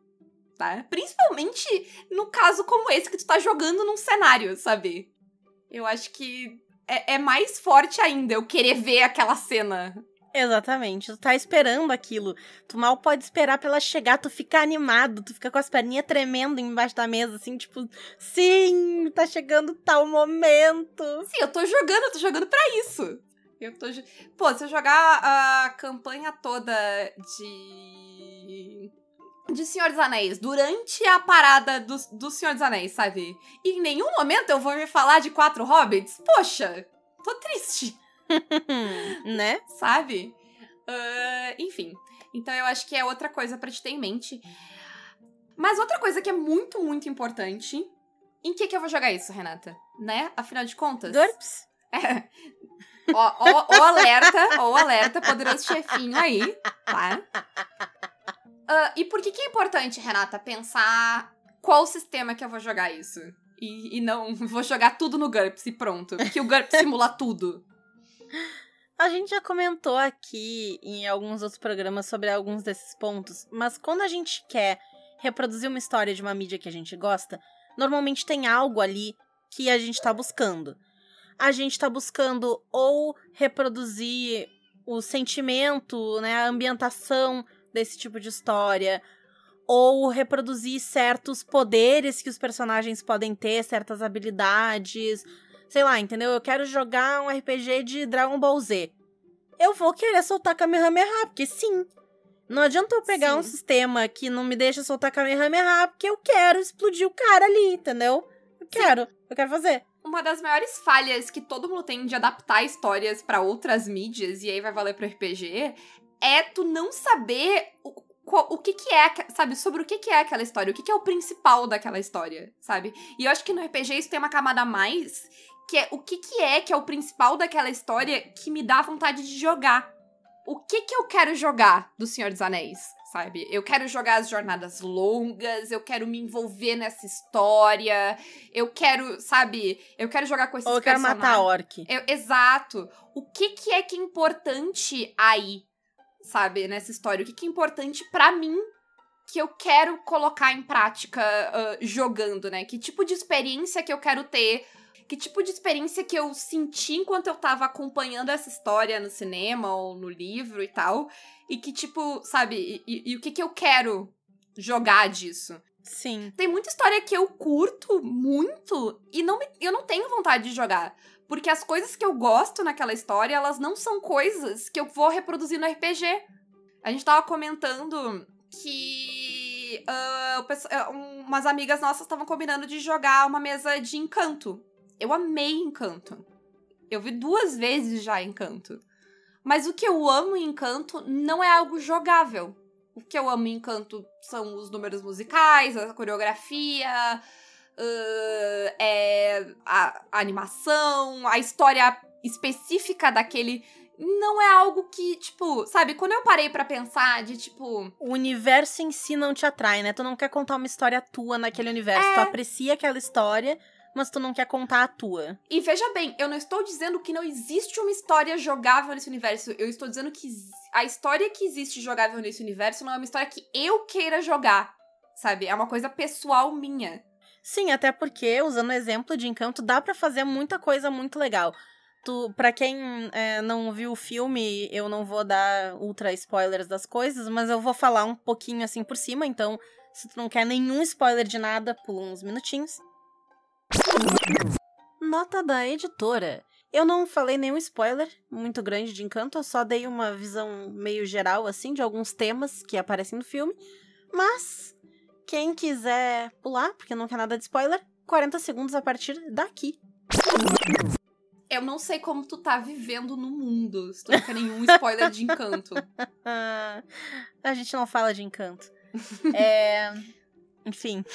tá? 0.59 0.85
Principalmente 0.89 2.05
no 2.11 2.27
caso 2.27 2.65
como 2.65 2.91
esse 2.91 3.09
que 3.09 3.17
tu 3.17 3.25
tá 3.25 3.39
jogando 3.39 3.85
num 3.85 3.95
cenário, 3.95 4.55
sabe? 4.57 5.09
Eu 5.71 5.85
acho 5.85 6.11
que 6.11 6.59
é, 6.85 7.13
é 7.13 7.17
mais 7.17 7.57
forte 7.59 8.01
ainda 8.01 8.33
eu 8.33 8.45
querer 8.45 8.75
ver 8.75 9.03
aquela 9.03 9.37
cena. 9.37 9.95
Exatamente, 10.35 11.07
tu 11.07 11.17
tá 11.17 11.33
esperando 11.33 11.91
aquilo. 11.91 12.35
Tu 12.67 12.77
mal 12.77 12.97
pode 12.97 13.23
esperar 13.23 13.57
pra 13.57 13.69
ela 13.69 13.79
chegar, 13.79 14.17
tu 14.17 14.29
fica 14.29 14.59
animado, 14.59 15.23
tu 15.23 15.33
fica 15.33 15.49
com 15.49 15.57
as 15.57 15.69
perninhas 15.69 16.05
tremendo 16.05 16.59
embaixo 16.59 16.95
da 16.95 17.07
mesa, 17.07 17.37
assim, 17.37 17.57
tipo, 17.57 17.89
sim, 18.19 19.09
tá 19.15 19.25
chegando 19.25 19.73
tal 19.73 20.05
momento. 20.05 21.03
Sim, 21.25 21.41
eu 21.41 21.51
tô 21.51 21.65
jogando, 21.65 22.03
eu 22.03 22.11
tô 22.11 22.19
jogando 22.19 22.47
pra 22.47 22.59
isso. 22.85 23.19
Eu 23.59 23.73
tô. 23.77 23.87
Pô, 24.37 24.53
se 24.53 24.65
eu 24.65 24.67
jogar 24.67 25.19
a 25.23 25.69
campanha 25.71 26.31
toda 26.31 26.73
de 27.37 28.91
de 29.51 29.65
Senhor 29.65 29.89
dos 29.89 29.99
Anéis 29.99 30.37
durante 30.39 31.03
a 31.05 31.19
parada 31.19 31.79
do, 31.79 31.95
do 32.13 32.31
Senhor 32.31 32.53
dos 32.53 32.61
Anéis, 32.61 32.91
sabe? 32.91 33.35
E 33.63 33.77
em 33.77 33.81
nenhum 33.81 34.11
momento 34.17 34.49
eu 34.49 34.59
vou 34.59 34.75
me 34.75 34.87
falar 34.87 35.19
de 35.19 35.29
quatro 35.29 35.63
hobbits. 35.63 36.21
Poxa, 36.25 36.85
tô 37.23 37.35
triste. 37.35 37.97
né? 39.25 39.59
Sabe? 39.79 40.35
Uh, 40.87 41.55
enfim. 41.59 41.93
Então 42.33 42.53
eu 42.53 42.65
acho 42.65 42.87
que 42.87 42.95
é 42.95 43.03
outra 43.03 43.29
coisa 43.29 43.57
para 43.57 43.71
te 43.71 43.81
ter 43.81 43.89
em 43.89 43.99
mente. 43.99 44.41
Mas 45.57 45.77
outra 45.77 45.99
coisa 45.99 46.21
que 46.21 46.29
é 46.29 46.33
muito, 46.33 46.81
muito 46.81 47.09
importante. 47.09 47.83
Em 48.43 48.53
que 48.53 48.67
que 48.67 48.75
eu 48.75 48.79
vou 48.79 48.89
jogar 48.89 49.11
isso, 49.11 49.33
Renata? 49.33 49.75
Né? 49.99 50.31
Afinal 50.37 50.63
de 50.63 50.75
contas. 50.75 51.11
GURPS. 51.11 51.67
É. 51.91 52.29
Ó, 53.11 53.65
ó 53.67 53.83
alerta, 53.83 54.61
ó 54.61 54.77
alerta, 54.77 55.19
poderoso 55.19 55.65
chefinho 55.65 56.15
aí, 56.15 56.55
tá? 56.85 57.19
Uh, 58.69 58.93
e 58.95 59.05
por 59.05 59.19
que, 59.19 59.31
que 59.31 59.41
é 59.41 59.47
importante, 59.47 59.99
Renata, 59.99 60.37
pensar 60.37 61.35
qual 61.59 61.87
sistema 61.87 62.35
que 62.35 62.45
eu 62.45 62.49
vou 62.49 62.59
jogar 62.59 62.91
isso? 62.91 63.19
E, 63.59 63.97
e 63.97 64.01
não 64.01 64.35
vou 64.45 64.61
jogar 64.61 64.97
tudo 64.97 65.17
no 65.17 65.29
GURPS 65.29 65.65
e 65.65 65.71
pronto. 65.71 66.15
Porque 66.17 66.39
o 66.39 66.45
GURPS 66.45 66.77
simula 66.79 67.09
tudo. 67.09 67.65
A 68.97 69.09
gente 69.09 69.29
já 69.29 69.41
comentou 69.41 69.97
aqui 69.97 70.79
em 70.83 71.07
alguns 71.07 71.41
outros 71.41 71.57
programas 71.57 72.05
sobre 72.05 72.29
alguns 72.29 72.63
desses 72.63 72.93
pontos, 72.95 73.47
mas 73.51 73.77
quando 73.77 74.01
a 74.01 74.07
gente 74.07 74.45
quer 74.47 74.79
reproduzir 75.17 75.69
uma 75.69 75.79
história 75.79 76.13
de 76.13 76.21
uma 76.21 76.33
mídia 76.33 76.59
que 76.59 76.69
a 76.69 76.71
gente 76.71 76.95
gosta, 76.95 77.39
normalmente 77.77 78.25
tem 78.25 78.45
algo 78.45 78.81
ali 78.81 79.15
que 79.49 79.69
a 79.69 79.79
gente 79.79 80.01
tá 80.01 80.13
buscando. 80.13 80.77
A 81.39 81.51
gente 81.51 81.79
tá 81.79 81.89
buscando 81.89 82.61
ou 82.71 83.15
reproduzir 83.33 84.47
o 84.85 85.01
sentimento, 85.01 86.19
né, 86.19 86.35
a 86.35 86.47
ambientação 86.47 87.45
desse 87.73 87.97
tipo 87.97 88.19
de 88.19 88.29
história, 88.29 89.01
ou 89.67 90.07
reproduzir 90.07 90.79
certos 90.79 91.43
poderes 91.43 92.21
que 92.21 92.29
os 92.29 92.37
personagens 92.39 93.03
podem 93.03 93.35
ter, 93.35 93.63
certas 93.63 94.01
habilidades, 94.01 95.23
sei 95.69 95.83
lá, 95.83 95.99
entendeu? 95.99 96.31
Eu 96.31 96.41
quero 96.41 96.65
jogar 96.65 97.21
um 97.21 97.29
RPG 97.29 97.83
de 97.83 98.05
Dragon 98.05 98.39
Ball 98.39 98.59
Z. 98.59 98.91
Eu 99.59 99.73
vou 99.73 99.93
querer 99.93 100.23
soltar 100.23 100.55
Kamehameha, 100.55 101.27
porque 101.27 101.45
sim. 101.45 101.85
Não 102.47 102.63
adianta 102.63 102.95
eu 102.95 103.03
pegar 103.03 103.33
sim. 103.33 103.37
um 103.37 103.43
sistema 103.43 104.07
que 104.07 104.27
não 104.27 104.43
me 104.43 104.55
deixa 104.55 104.83
soltar 104.83 105.11
Kamehameha, 105.11 105.87
porque 105.87 106.09
eu 106.09 106.17
quero 106.17 106.59
explodir 106.59 107.05
o 107.05 107.11
cara 107.11 107.45
ali, 107.45 107.73
entendeu? 107.75 108.27
Eu 108.59 108.65
quero, 108.65 109.03
sim. 109.03 109.07
eu 109.29 109.35
quero 109.35 109.49
fazer. 109.51 109.83
Uma 110.03 110.23
das 110.23 110.41
maiores 110.41 110.79
falhas 110.79 111.29
que 111.29 111.41
todo 111.41 111.69
mundo 111.69 111.83
tem 111.83 112.05
de 112.07 112.15
adaptar 112.15 112.63
histórias 112.63 113.21
para 113.21 113.41
outras 113.41 113.87
mídias, 113.87 114.41
e 114.41 114.49
aí 114.49 114.61
vai 114.61 114.71
valer 114.71 114.95
pro 114.95 115.05
RPG, 115.05 115.75
é 116.21 116.43
tu 116.43 116.63
não 116.63 116.91
saber 116.91 117.73
o, 117.83 117.93
o 118.25 118.57
que 118.57 118.73
que 118.73 118.93
é, 118.93 119.11
sabe, 119.35 119.55
sobre 119.55 119.81
o 119.81 119.85
que 119.85 119.97
que 119.97 120.09
é 120.09 120.19
aquela 120.19 120.43
história, 120.43 120.71
o 120.71 120.73
que 120.73 120.83
que 120.83 120.91
é 120.91 120.95
o 120.95 121.01
principal 121.01 121.67
daquela 121.67 121.99
história, 121.99 122.53
sabe? 122.59 122.93
E 123.17 123.25
eu 123.25 123.31
acho 123.31 123.43
que 123.43 123.53
no 123.53 123.63
RPG 123.63 123.97
isso 123.97 124.09
tem 124.09 124.19
uma 124.19 124.29
camada 124.29 124.61
a 124.61 124.65
mais, 124.65 125.29
que 125.69 125.77
é 125.77 125.87
o 125.91 125.99
que 125.99 126.17
que 126.17 126.41
é 126.41 126.61
que 126.61 126.73
é 126.73 126.75
o 126.75 126.83
principal 126.83 127.37
daquela 127.37 127.69
história 127.69 128.21
que 128.21 128.51
me 128.51 128.63
dá 128.63 128.81
vontade 128.81 129.23
de 129.23 129.37
jogar. 129.37 129.93
O 130.45 130.59
que 130.59 130.81
que 130.81 130.95
eu 130.95 131.03
quero 131.05 131.35
jogar 131.35 131.91
do 131.97 132.07
Senhor 132.07 132.31
dos 132.31 132.41
Anéis, 132.41 132.79
sabe? 133.11 133.47
Eu 133.51 133.61
quero 133.61 133.87
jogar 133.87 134.19
as 134.19 134.29
jornadas 134.29 134.81
longas, 134.81 135.69
eu 135.69 135.79
quero 135.79 136.07
me 136.07 136.19
envolver 136.19 136.75
nessa 136.75 137.05
história, 137.05 138.17
eu 138.51 138.71
quero, 138.71 139.21
sabe, 139.21 139.79
eu 139.97 140.09
quero 140.09 140.25
jogar 140.25 140.47
com 140.47 140.57
esses 140.57 140.67
Ou 140.67 140.77
eu 140.77 140.81
quero 140.81 140.99
matar 140.99 141.39
orc. 141.39 141.85
Eu, 141.87 142.01
exato. 142.07 142.89
O 143.13 143.23
que 143.23 143.49
que 143.49 143.71
é 143.71 143.83
que 143.83 143.95
é 143.95 143.99
importante 143.99 145.13
aí, 145.15 145.63
sabe, 146.29 146.67
nessa 146.67 146.91
história? 146.91 147.23
O 147.23 147.25
que 147.25 147.33
que 147.33 147.45
é 147.45 147.49
importante 147.49 148.03
para 148.11 148.31
mim 148.31 148.55
que 149.31 149.39
eu 149.39 149.47
quero 149.47 149.97
colocar 150.03 150.53
em 150.53 150.63
prática 150.63 151.21
uh, 151.21 151.77
jogando, 151.85 152.49
né? 152.49 152.65
Que 152.65 152.79
tipo 152.79 153.03
de 153.03 153.13
experiência 153.13 153.83
que 153.83 153.93
eu 153.93 153.99
quero 153.99 154.23
ter 154.23 154.65
que 155.09 155.17
tipo 155.17 155.41
de 155.41 155.49
experiência 155.49 156.03
que 156.03 156.15
eu 156.15 156.31
senti 156.35 156.93
enquanto 156.93 157.25
eu 157.25 157.33
tava 157.33 157.65
acompanhando 157.65 158.29
essa 158.29 158.47
história 158.47 158.99
no 158.99 159.09
cinema 159.09 159.75
ou 159.75 159.95
no 159.95 160.07
livro 160.07 160.61
e 160.61 160.67
tal. 160.67 161.09
E 161.49 161.57
que, 161.57 161.73
tipo, 161.73 162.21
sabe, 162.23 162.55
e, 162.55 162.83
e, 162.85 163.11
e 163.11 163.15
o 163.15 163.19
que, 163.19 163.31
que 163.31 163.41
eu 163.41 163.49
quero 163.49 164.13
jogar 164.55 165.09
disso. 165.09 165.59
Sim. 165.81 166.31
Tem 166.37 166.47
muita 166.47 166.69
história 166.69 167.01
que 167.01 167.17
eu 167.17 167.27
curto 167.27 168.03
muito 168.03 169.01
e 169.11 169.23
não 169.23 169.39
me, 169.39 169.47
eu 169.59 169.71
não 169.71 169.81
tenho 169.81 170.07
vontade 170.09 170.49
de 170.49 170.55
jogar. 170.55 170.95
Porque 171.29 171.49
as 171.49 171.63
coisas 171.63 171.95
que 171.95 172.03
eu 172.03 172.13
gosto 172.15 172.63
naquela 172.63 172.91
história, 172.91 173.33
elas 173.33 173.57
não 173.57 173.77
são 173.77 174.01
coisas 174.01 174.67
que 174.67 174.79
eu 174.79 174.85
vou 174.85 175.07
reproduzir 175.07 175.57
no 175.57 175.65
RPG. 175.65 176.05
A 176.83 176.91
gente 176.91 177.05
tava 177.05 177.25
comentando 177.25 178.27
que 178.61 179.85
uh, 179.87 180.91
umas 181.25 181.45
amigas 181.45 181.79
nossas 181.79 182.01
estavam 182.01 182.25
combinando 182.25 182.67
de 182.67 182.81
jogar 182.81 183.25
uma 183.25 183.39
mesa 183.39 183.79
de 183.79 183.95
encanto 183.95 184.61
eu 184.99 185.13
amei 185.13 185.53
Encanto. 185.53 186.25
Eu 186.91 187.01
vi 187.01 187.11
duas 187.11 187.57
vezes 187.57 188.03
já 188.03 188.21
Encanto. 188.21 188.83
Mas 189.43 189.65
o 189.65 189.73
que 189.73 189.87
eu 189.87 190.07
amo 190.09 190.35
em 190.35 190.45
Encanto 190.45 191.01
não 191.07 191.43
é 191.43 191.49
algo 191.49 191.79
jogável. 191.79 192.55
O 192.93 193.01
que 193.01 193.17
eu 193.17 193.29
amo 193.29 193.47
em 193.47 193.55
Encanto 193.55 194.05
são 194.21 194.55
os 194.55 194.69
números 194.69 195.01
musicais, 195.01 195.77
a 195.77 195.93
coreografia, 195.93 197.23
uh, 197.79 198.75
é 198.77 199.45
a, 199.65 200.01
a 200.11 200.19
animação, 200.19 201.27
a 201.27 201.39
história 201.39 201.97
específica 202.23 203.11
daquele 203.11 203.63
não 203.97 204.41
é 204.41 204.53
algo 204.53 204.83
que, 204.85 205.17
tipo, 205.17 205.65
sabe, 205.67 205.93
quando 205.93 206.13
eu 206.13 206.23
parei 206.23 206.49
para 206.49 206.63
pensar 206.63 207.21
de 207.23 207.35
tipo. 207.37 207.91
O 207.99 208.13
universo 208.13 208.81
em 208.81 208.91
si 208.91 209.15
não 209.15 209.33
te 209.33 209.45
atrai, 209.45 209.83
né? 209.83 209.91
Tu 209.91 210.03
não 210.03 210.15
quer 210.15 210.29
contar 210.29 210.55
uma 210.55 210.65
história 210.65 211.01
tua 211.01 211.37
naquele 211.37 211.69
universo. 211.69 212.07
É... 212.07 212.13
Tu 212.13 212.19
aprecia 212.21 212.73
aquela 212.73 212.97
história, 212.97 213.59
mas 213.93 214.09
tu 214.09 214.19
não 214.19 214.33
quer 214.33 214.45
contar 214.45 214.83
a 214.83 214.87
tua. 214.87 215.37
E 215.49 215.59
veja 215.59 215.83
bem, 215.93 216.15
eu 216.17 216.29
não 216.29 216.37
estou 216.37 216.63
dizendo 216.63 217.01
que 217.01 217.11
não 217.11 217.23
existe 217.23 217.77
uma 217.81 217.91
história 217.91 218.37
jogável 218.37 218.95
nesse 218.95 219.09
universo. 219.09 219.51
Eu 219.57 219.67
estou 219.67 219.87
dizendo 219.87 220.11
que 220.11 220.29
a 220.73 220.85
história 220.85 221.29
que 221.29 221.43
existe 221.43 221.81
jogável 221.81 222.19
nesse 222.19 222.41
universo 222.41 222.85
não 222.85 222.93
é 222.93 222.97
uma 222.97 223.03
história 223.03 223.27
que 223.27 223.45
eu 223.53 223.85
queira 223.85 224.21
jogar, 224.21 224.73
sabe? 225.13 225.45
É 225.45 225.53
uma 225.53 225.67
coisa 225.67 225.89
pessoal 225.89 226.53
minha. 226.53 227.03
Sim, 227.41 227.71
até 227.71 227.91
porque, 227.91 228.41
usando 228.41 228.69
o 228.69 228.73
exemplo 228.73 229.17
de 229.17 229.27
Encanto, 229.27 229.61
dá 229.61 229.81
para 229.81 229.93
fazer 229.93 230.23
muita 230.23 230.59
coisa 230.59 230.91
muito 230.91 231.17
legal. 231.17 231.53
Tu, 232.03 232.33
pra 232.35 232.51
quem 232.51 233.09
é, 233.11 233.41
não 233.41 233.71
viu 233.71 233.91
o 233.91 233.95
filme, 233.95 234.69
eu 234.71 234.87
não 234.87 235.03
vou 235.03 235.23
dar 235.23 235.75
ultra 235.75 236.13
spoilers 236.13 236.67
das 236.67 236.85
coisas, 236.85 237.27
mas 237.27 237.49
eu 237.49 237.59
vou 237.59 237.73
falar 237.73 238.05
um 238.05 238.15
pouquinho 238.15 238.63
assim 238.63 238.83
por 238.83 238.95
cima, 238.95 239.25
então 239.25 239.59
se 239.93 240.07
tu 240.07 240.17
não 240.17 240.29
quer 240.29 240.45
nenhum 240.45 240.81
spoiler 240.81 241.27
de 241.27 241.37
nada, 241.37 241.75
pula 241.85 242.07
uns 242.07 242.23
minutinhos. 242.23 242.79
Nota 245.01 245.43
da 245.43 245.67
editora. 245.67 246.43
Eu 246.71 246.85
não 246.85 247.07
falei 247.07 247.37
nenhum 247.37 247.57
spoiler 247.57 248.07
muito 248.29 248.61
grande 248.61 248.93
de 248.93 249.03
Encanto, 249.03 249.39
eu 249.39 249.43
só 249.43 249.63
dei 249.63 249.87
uma 249.87 250.13
visão 250.13 250.69
meio 250.69 251.05
geral, 251.05 251.47
assim, 251.47 251.73
de 251.73 251.81
alguns 251.81 252.13
temas 252.13 252.61
que 252.61 252.77
aparecem 252.77 253.17
no 253.17 253.25
filme. 253.25 253.53
Mas, 254.13 254.75
quem 255.29 255.53
quiser 255.53 256.31
pular, 256.41 256.73
porque 256.73 256.95
não 256.95 257.07
quer 257.07 257.15
nada 257.17 257.37
de 257.37 257.43
spoiler, 257.43 257.79
40 258.07 258.39
segundos 258.39 258.73
a 258.73 258.81
partir 258.81 259.13
daqui. 259.31 259.79
Eu 261.47 261.61
não 261.61 261.77
sei 261.77 261.99
como 261.99 262.25
tu 262.25 262.37
tá 262.39 262.57
vivendo 262.57 263.15
no 263.15 263.29
mundo, 263.29 263.93
se 263.93 264.03
tu 264.03 264.11
não 264.11 264.21
quer 264.21 264.33
nenhum 264.33 264.63
spoiler 264.65 265.11
de 265.11 265.23
Encanto. 265.23 265.75
a 266.25 267.53
gente 267.53 267.71
não 267.75 267.85
fala 267.85 268.11
de 268.11 268.23
Encanto. 268.23 268.71
é... 269.35 269.93
Enfim. 270.65 271.05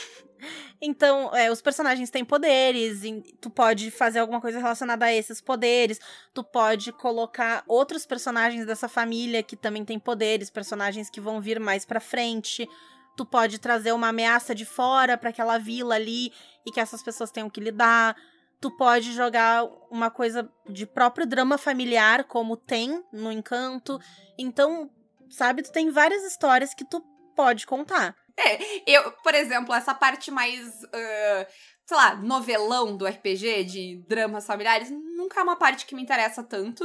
Então, 0.80 1.34
é, 1.34 1.50
os 1.50 1.60
personagens 1.60 2.08
têm 2.08 2.24
poderes, 2.24 3.00
tu 3.40 3.50
pode 3.50 3.90
fazer 3.90 4.20
alguma 4.20 4.40
coisa 4.40 4.60
relacionada 4.60 5.06
a 5.06 5.12
esses 5.12 5.40
poderes, 5.40 5.98
tu 6.32 6.44
pode 6.44 6.92
colocar 6.92 7.64
outros 7.66 8.06
personagens 8.06 8.64
dessa 8.64 8.88
família 8.88 9.42
que 9.42 9.56
também 9.56 9.84
têm 9.84 9.98
poderes, 9.98 10.50
personagens 10.50 11.10
que 11.10 11.20
vão 11.20 11.40
vir 11.40 11.58
mais 11.58 11.84
pra 11.84 11.98
frente. 11.98 12.68
Tu 13.16 13.24
pode 13.24 13.58
trazer 13.58 13.92
uma 13.92 14.08
ameaça 14.08 14.54
de 14.54 14.64
fora 14.64 15.16
para 15.16 15.30
aquela 15.30 15.58
vila 15.58 15.94
ali 15.94 16.32
e 16.66 16.70
que 16.72 16.80
essas 16.80 17.02
pessoas 17.02 17.30
tenham 17.30 17.50
que 17.50 17.60
lidar. 17.60 18.16
Tu 18.60 18.70
pode 18.76 19.12
jogar 19.12 19.64
uma 19.90 20.10
coisa 20.10 20.50
de 20.68 20.86
próprio 20.86 21.26
drama 21.26 21.58
familiar, 21.58 22.24
como 22.24 22.56
tem 22.56 23.04
no 23.12 23.30
Encanto. 23.30 24.00
Então, 24.38 24.90
sabe, 25.28 25.62
tu 25.62 25.70
tem 25.70 25.90
várias 25.90 26.24
histórias 26.24 26.74
que 26.74 26.84
tu 26.84 27.00
pode 27.36 27.66
contar. 27.66 28.16
É, 28.36 28.58
eu, 28.90 29.12
por 29.22 29.34
exemplo, 29.34 29.74
essa 29.74 29.94
parte 29.94 30.30
mais, 30.30 30.82
uh, 30.82 31.46
sei 31.84 31.96
lá, 31.96 32.16
novelão 32.16 32.96
do 32.96 33.06
RPG, 33.06 33.64
de 33.64 34.04
dramas 34.08 34.46
familiares, 34.46 34.90
nunca 34.90 35.40
é 35.40 35.42
uma 35.42 35.56
parte 35.56 35.86
que 35.86 35.94
me 35.94 36.02
interessa 36.02 36.42
tanto. 36.42 36.84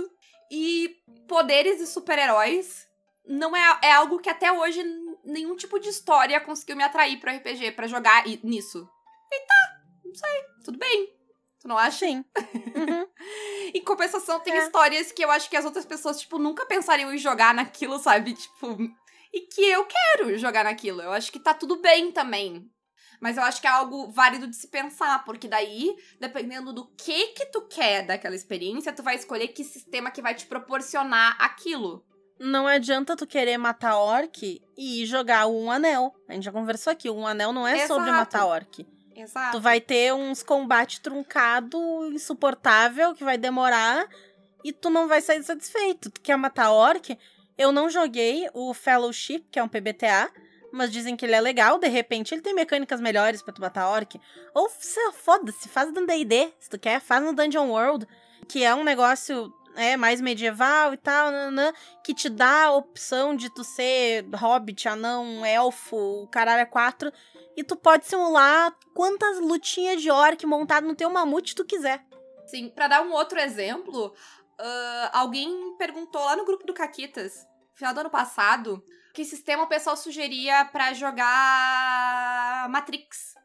E 0.51 0.95
poderes 1.27 1.79
e 1.79 1.87
super-heróis 1.87 2.87
não 3.27 3.55
é, 3.55 3.79
é 3.83 3.91
algo 3.91 4.19
que 4.19 4.29
até 4.29 4.51
hoje 4.51 4.83
nenhum 5.29 5.55
tipo 5.55 5.79
de 5.79 5.89
história 5.89 6.39
conseguiu 6.41 6.75
me 6.75 6.83
atrair 6.83 7.19
pro 7.19 7.31
RPG, 7.31 7.71
para 7.71 7.87
jogar 7.87 8.25
nisso. 8.43 8.89
E 9.31 9.39
tá, 9.45 9.81
não 10.03 10.15
sei, 10.15 10.43
tudo 10.63 10.77
bem. 10.77 11.19
Tu 11.59 11.67
não 11.67 11.77
acha? 11.77 12.05
Sim. 12.05 12.23
Uhum. 12.75 13.07
em 13.73 13.83
compensação, 13.83 14.39
tem 14.39 14.53
é. 14.53 14.65
histórias 14.65 15.11
que 15.11 15.23
eu 15.23 15.29
acho 15.29 15.49
que 15.49 15.57
as 15.57 15.65
outras 15.65 15.85
pessoas, 15.85 16.19
tipo, 16.21 16.37
nunca 16.37 16.65
pensariam 16.65 17.13
em 17.13 17.17
jogar 17.17 17.53
naquilo, 17.53 17.99
sabe? 17.99 18.33
Tipo, 18.33 18.77
e 19.33 19.41
que 19.41 19.61
eu 19.61 19.85
quero 19.85 20.37
jogar 20.37 20.63
naquilo. 20.63 21.01
Eu 21.01 21.11
acho 21.11 21.31
que 21.31 21.39
tá 21.39 21.53
tudo 21.53 21.81
bem 21.81 22.11
também. 22.11 22.69
Mas 23.19 23.35
eu 23.35 23.43
acho 23.43 23.59
que 23.59 23.67
é 23.67 23.69
algo 23.69 24.09
válido 24.11 24.47
de 24.47 24.55
se 24.55 24.67
pensar, 24.69 25.25
porque 25.25 25.47
daí, 25.47 25.93
dependendo 26.19 26.71
do 26.71 26.87
que 26.95 27.27
que 27.27 27.47
tu 27.47 27.67
quer 27.67 28.05
daquela 28.05 28.35
experiência, 28.35 28.93
tu 28.93 29.03
vai 29.03 29.15
escolher 29.15 29.49
que 29.49 29.63
sistema 29.63 30.09
que 30.09 30.21
vai 30.21 30.33
te 30.33 30.45
proporcionar 30.45 31.35
aquilo. 31.39 32.05
Não 32.39 32.65
adianta 32.65 33.17
tu 33.17 33.27
querer 33.27 33.57
matar 33.57 33.97
orc 33.97 34.61
e 34.77 35.05
jogar 35.05 35.47
um 35.47 35.69
anel. 35.69 36.15
A 36.27 36.33
gente 36.33 36.45
já 36.45 36.51
conversou 36.51 36.91
aqui, 36.91 37.09
um 37.09 37.27
anel 37.27 37.51
não 37.51 37.67
é 37.67 37.75
Exato. 37.83 37.93
sobre 37.95 38.11
matar 38.11 38.45
orc. 38.45 38.87
Exato. 39.13 39.57
Tu 39.57 39.61
vai 39.61 39.81
ter 39.81 40.13
uns 40.13 40.41
combates 40.41 40.99
truncado, 40.99 41.77
insuportável, 42.13 43.13
que 43.13 43.23
vai 43.23 43.37
demorar, 43.37 44.07
e 44.63 44.71
tu 44.71 44.89
não 44.89 45.07
vai 45.07 45.19
sair 45.19 45.43
satisfeito. 45.43 46.09
Tu 46.09 46.21
quer 46.21 46.37
matar 46.37 46.71
orc? 46.71 47.17
Eu 47.57 47.73
não 47.73 47.89
joguei 47.89 48.49
o 48.53 48.73
Fellowship, 48.73 49.45
que 49.51 49.59
é 49.59 49.63
um 49.63 49.67
PBTA, 49.67 50.31
mas 50.71 50.91
dizem 50.91 51.17
que 51.17 51.25
ele 51.25 51.35
é 51.35 51.41
legal, 51.41 51.77
de 51.77 51.89
repente 51.89 52.33
ele 52.33 52.41
tem 52.41 52.53
mecânicas 52.53 53.01
melhores 53.01 53.41
para 53.41 53.53
tu 53.53 53.59
matar 53.59 53.89
orc. 53.89 54.17
Ou 54.53 54.69
foda-se, 55.11 55.67
faz 55.67 55.91
no 55.91 56.05
D&D, 56.05 56.53
se 56.57 56.69
tu 56.69 56.79
quer, 56.79 57.01
faz 57.01 57.21
no 57.21 57.33
Dungeon 57.33 57.69
World, 57.69 58.07
que 58.47 58.63
é 58.63 58.73
um 58.73 58.85
negócio 58.85 59.53
é 59.79 59.95
mais 59.97 60.21
medieval 60.21 60.93
e 60.93 60.97
tal, 60.97 61.31
nanã, 61.31 61.71
que 62.03 62.13
te 62.13 62.29
dá 62.29 62.65
a 62.65 62.71
opção 62.75 63.35
de 63.35 63.49
tu 63.53 63.63
ser 63.63 64.25
hobbit, 64.35 64.87
anão, 64.87 65.45
elfo, 65.45 66.27
caralho 66.31 66.61
é 66.61 66.65
quatro, 66.65 67.11
e 67.55 67.63
tu 67.63 67.75
pode 67.75 68.05
simular 68.05 68.75
quantas 68.93 69.39
lutinhas 69.39 70.01
de 70.01 70.11
orc 70.11 70.45
montado 70.45 70.87
no 70.87 70.95
teu 70.95 71.09
mamute 71.09 71.55
tu 71.55 71.65
quiser. 71.65 72.05
Sim, 72.45 72.69
para 72.69 72.87
dar 72.87 73.01
um 73.01 73.11
outro 73.11 73.39
exemplo, 73.39 74.07
uh, 74.59 75.09
alguém 75.13 75.75
perguntou 75.77 76.23
lá 76.23 76.35
no 76.35 76.45
grupo 76.45 76.65
do 76.65 76.73
Caquitas 76.73 77.47
final 77.79 77.93
do 77.93 78.01
ano 78.01 78.09
passado, 78.09 78.83
que 79.13 79.23
sistema 79.23 79.63
o 79.63 79.67
pessoal 79.67 79.95
sugeria 79.95 80.65
para 80.65 80.93
jogar 80.93 82.67
Matrix. 82.69 83.35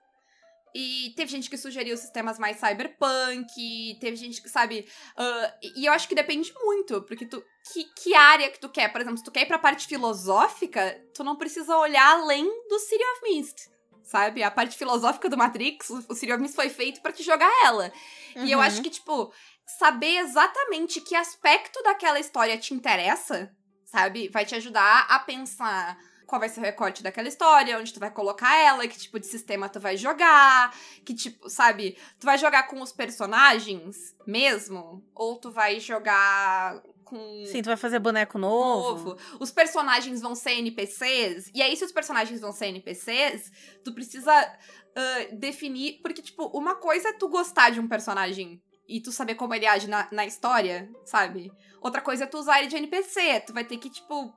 E 0.75 1.13
teve 1.15 1.31
gente 1.31 1.49
que 1.49 1.57
sugeriu 1.57 1.97
sistemas 1.97 2.37
mais 2.37 2.57
cyberpunk, 2.57 3.97
teve 4.01 4.17
gente 4.17 4.43
que, 4.43 4.49
sabe. 4.49 4.89
Uh, 5.17 5.71
e 5.77 5.87
eu 5.87 5.93
acho 5.93 6.09
que 6.09 6.17
depende 6.17 6.53
muito, 6.65 7.01
porque 7.03 7.25
tu. 7.25 7.45
Que, 7.73 7.85
que 7.95 8.15
área 8.15 8.51
que 8.51 8.59
tu 8.59 8.69
quer? 8.69 8.91
Por 8.91 9.01
exemplo, 9.01 9.19
se 9.19 9.25
tu 9.25 9.31
quer 9.31 9.43
ir 9.43 9.47
pra 9.47 9.59
parte 9.59 9.87
filosófica, 9.87 11.01
tu 11.15 11.23
não 11.23 11.37
precisa 11.37 11.77
olhar 11.77 12.17
além 12.17 12.45
do 12.69 12.79
City 12.81 13.05
of 13.05 13.23
Mist. 13.23 13.71
Sabe? 14.03 14.43
A 14.43 14.51
parte 14.51 14.77
filosófica 14.77 15.29
do 15.29 15.37
Matrix, 15.37 15.91
o 15.91 16.15
City 16.15 16.33
of 16.33 16.43
Mist 16.43 16.57
foi 16.57 16.69
feito 16.69 17.01
para 17.01 17.13
te 17.13 17.23
jogar 17.23 17.51
ela. 17.65 17.93
Uhum. 18.35 18.45
E 18.45 18.53
eu 18.53 18.61
acho 18.61 18.83
que, 18.83 18.91
tipo, 18.91 19.33
saber 19.65 20.19
exatamente 20.19 21.01
que 21.01 21.15
aspecto 21.15 21.81
daquela 21.85 22.19
história 22.19 22.59
te 22.59 22.75
interessa, 22.75 23.51
sabe? 23.85 24.29
Vai 24.29 24.45
te 24.45 24.57
ajudar 24.57 25.07
a 25.09 25.21
pensar 25.21 25.97
qual 26.27 26.41
vai 26.41 26.49
ser 26.49 26.61
o 26.61 26.63
recorte 26.63 27.03
daquela 27.03 27.29
história, 27.29 27.79
onde 27.79 27.93
tu 27.93 28.01
vai 28.01 28.11
colocar 28.11 28.55
ela, 28.57 28.87
que 28.89 28.99
tipo 28.99 29.19
de 29.19 29.27
sistema 29.27 29.69
tu 29.69 29.81
vai 29.81 29.97
jogar, 29.97 30.75
que 31.05 31.15
tipo, 31.15 31.49
sabe? 31.49 31.97
Tu 32.19 32.25
vai 32.25 32.39
jogar 32.39 32.65
com 32.65 32.81
os 32.81 32.93
personagens 32.93 34.15
mesmo? 34.27 35.05
Ou 35.15 35.37
tu 35.37 35.51
vai 35.51 35.81
jogar 35.81 36.83
com. 37.05 37.45
Sim, 37.47 37.63
tu 37.63 37.67
vai 37.67 37.77
fazer 37.77 37.99
boneco 37.99 38.39
novo. 38.39 39.11
novo. 39.11 39.39
Os 39.39 39.51
personagens 39.51 40.21
vão 40.21 40.35
ser 40.35 40.53
NPCs. 40.53 41.51
E 41.55 41.63
aí, 41.63 41.77
se 41.77 41.85
os 41.85 41.93
personagens 41.93 42.41
vão 42.41 42.53
ser 42.53 42.67
NPCs, 42.67 43.53
tu 43.85 43.93
precisa 43.93 44.33
uh, 44.43 45.37
definir. 45.37 46.01
Porque, 46.03 46.23
tipo, 46.23 46.47
uma 46.47 46.75
coisa 46.75 47.11
é 47.11 47.13
tu 47.13 47.29
gostar 47.29 47.71
de 47.71 47.79
um 47.79 47.87
personagem 47.87 48.61
e 48.89 49.01
tu 49.01 49.13
saber 49.13 49.35
como 49.35 49.55
ele 49.55 49.67
age 49.67 49.87
na, 49.87 50.09
na 50.11 50.27
história, 50.27 50.91
sabe? 51.05 51.53
Outra 51.81 52.01
coisa 52.01 52.25
é 52.25 52.27
tu 52.27 52.39
usar 52.39 52.59
ele 52.59 52.69
de 52.69 52.77
NPC. 52.77 53.41
Tu 53.41 53.53
vai 53.53 53.65
ter 53.65 53.79
que, 53.79 53.91
tipo, 53.91 54.35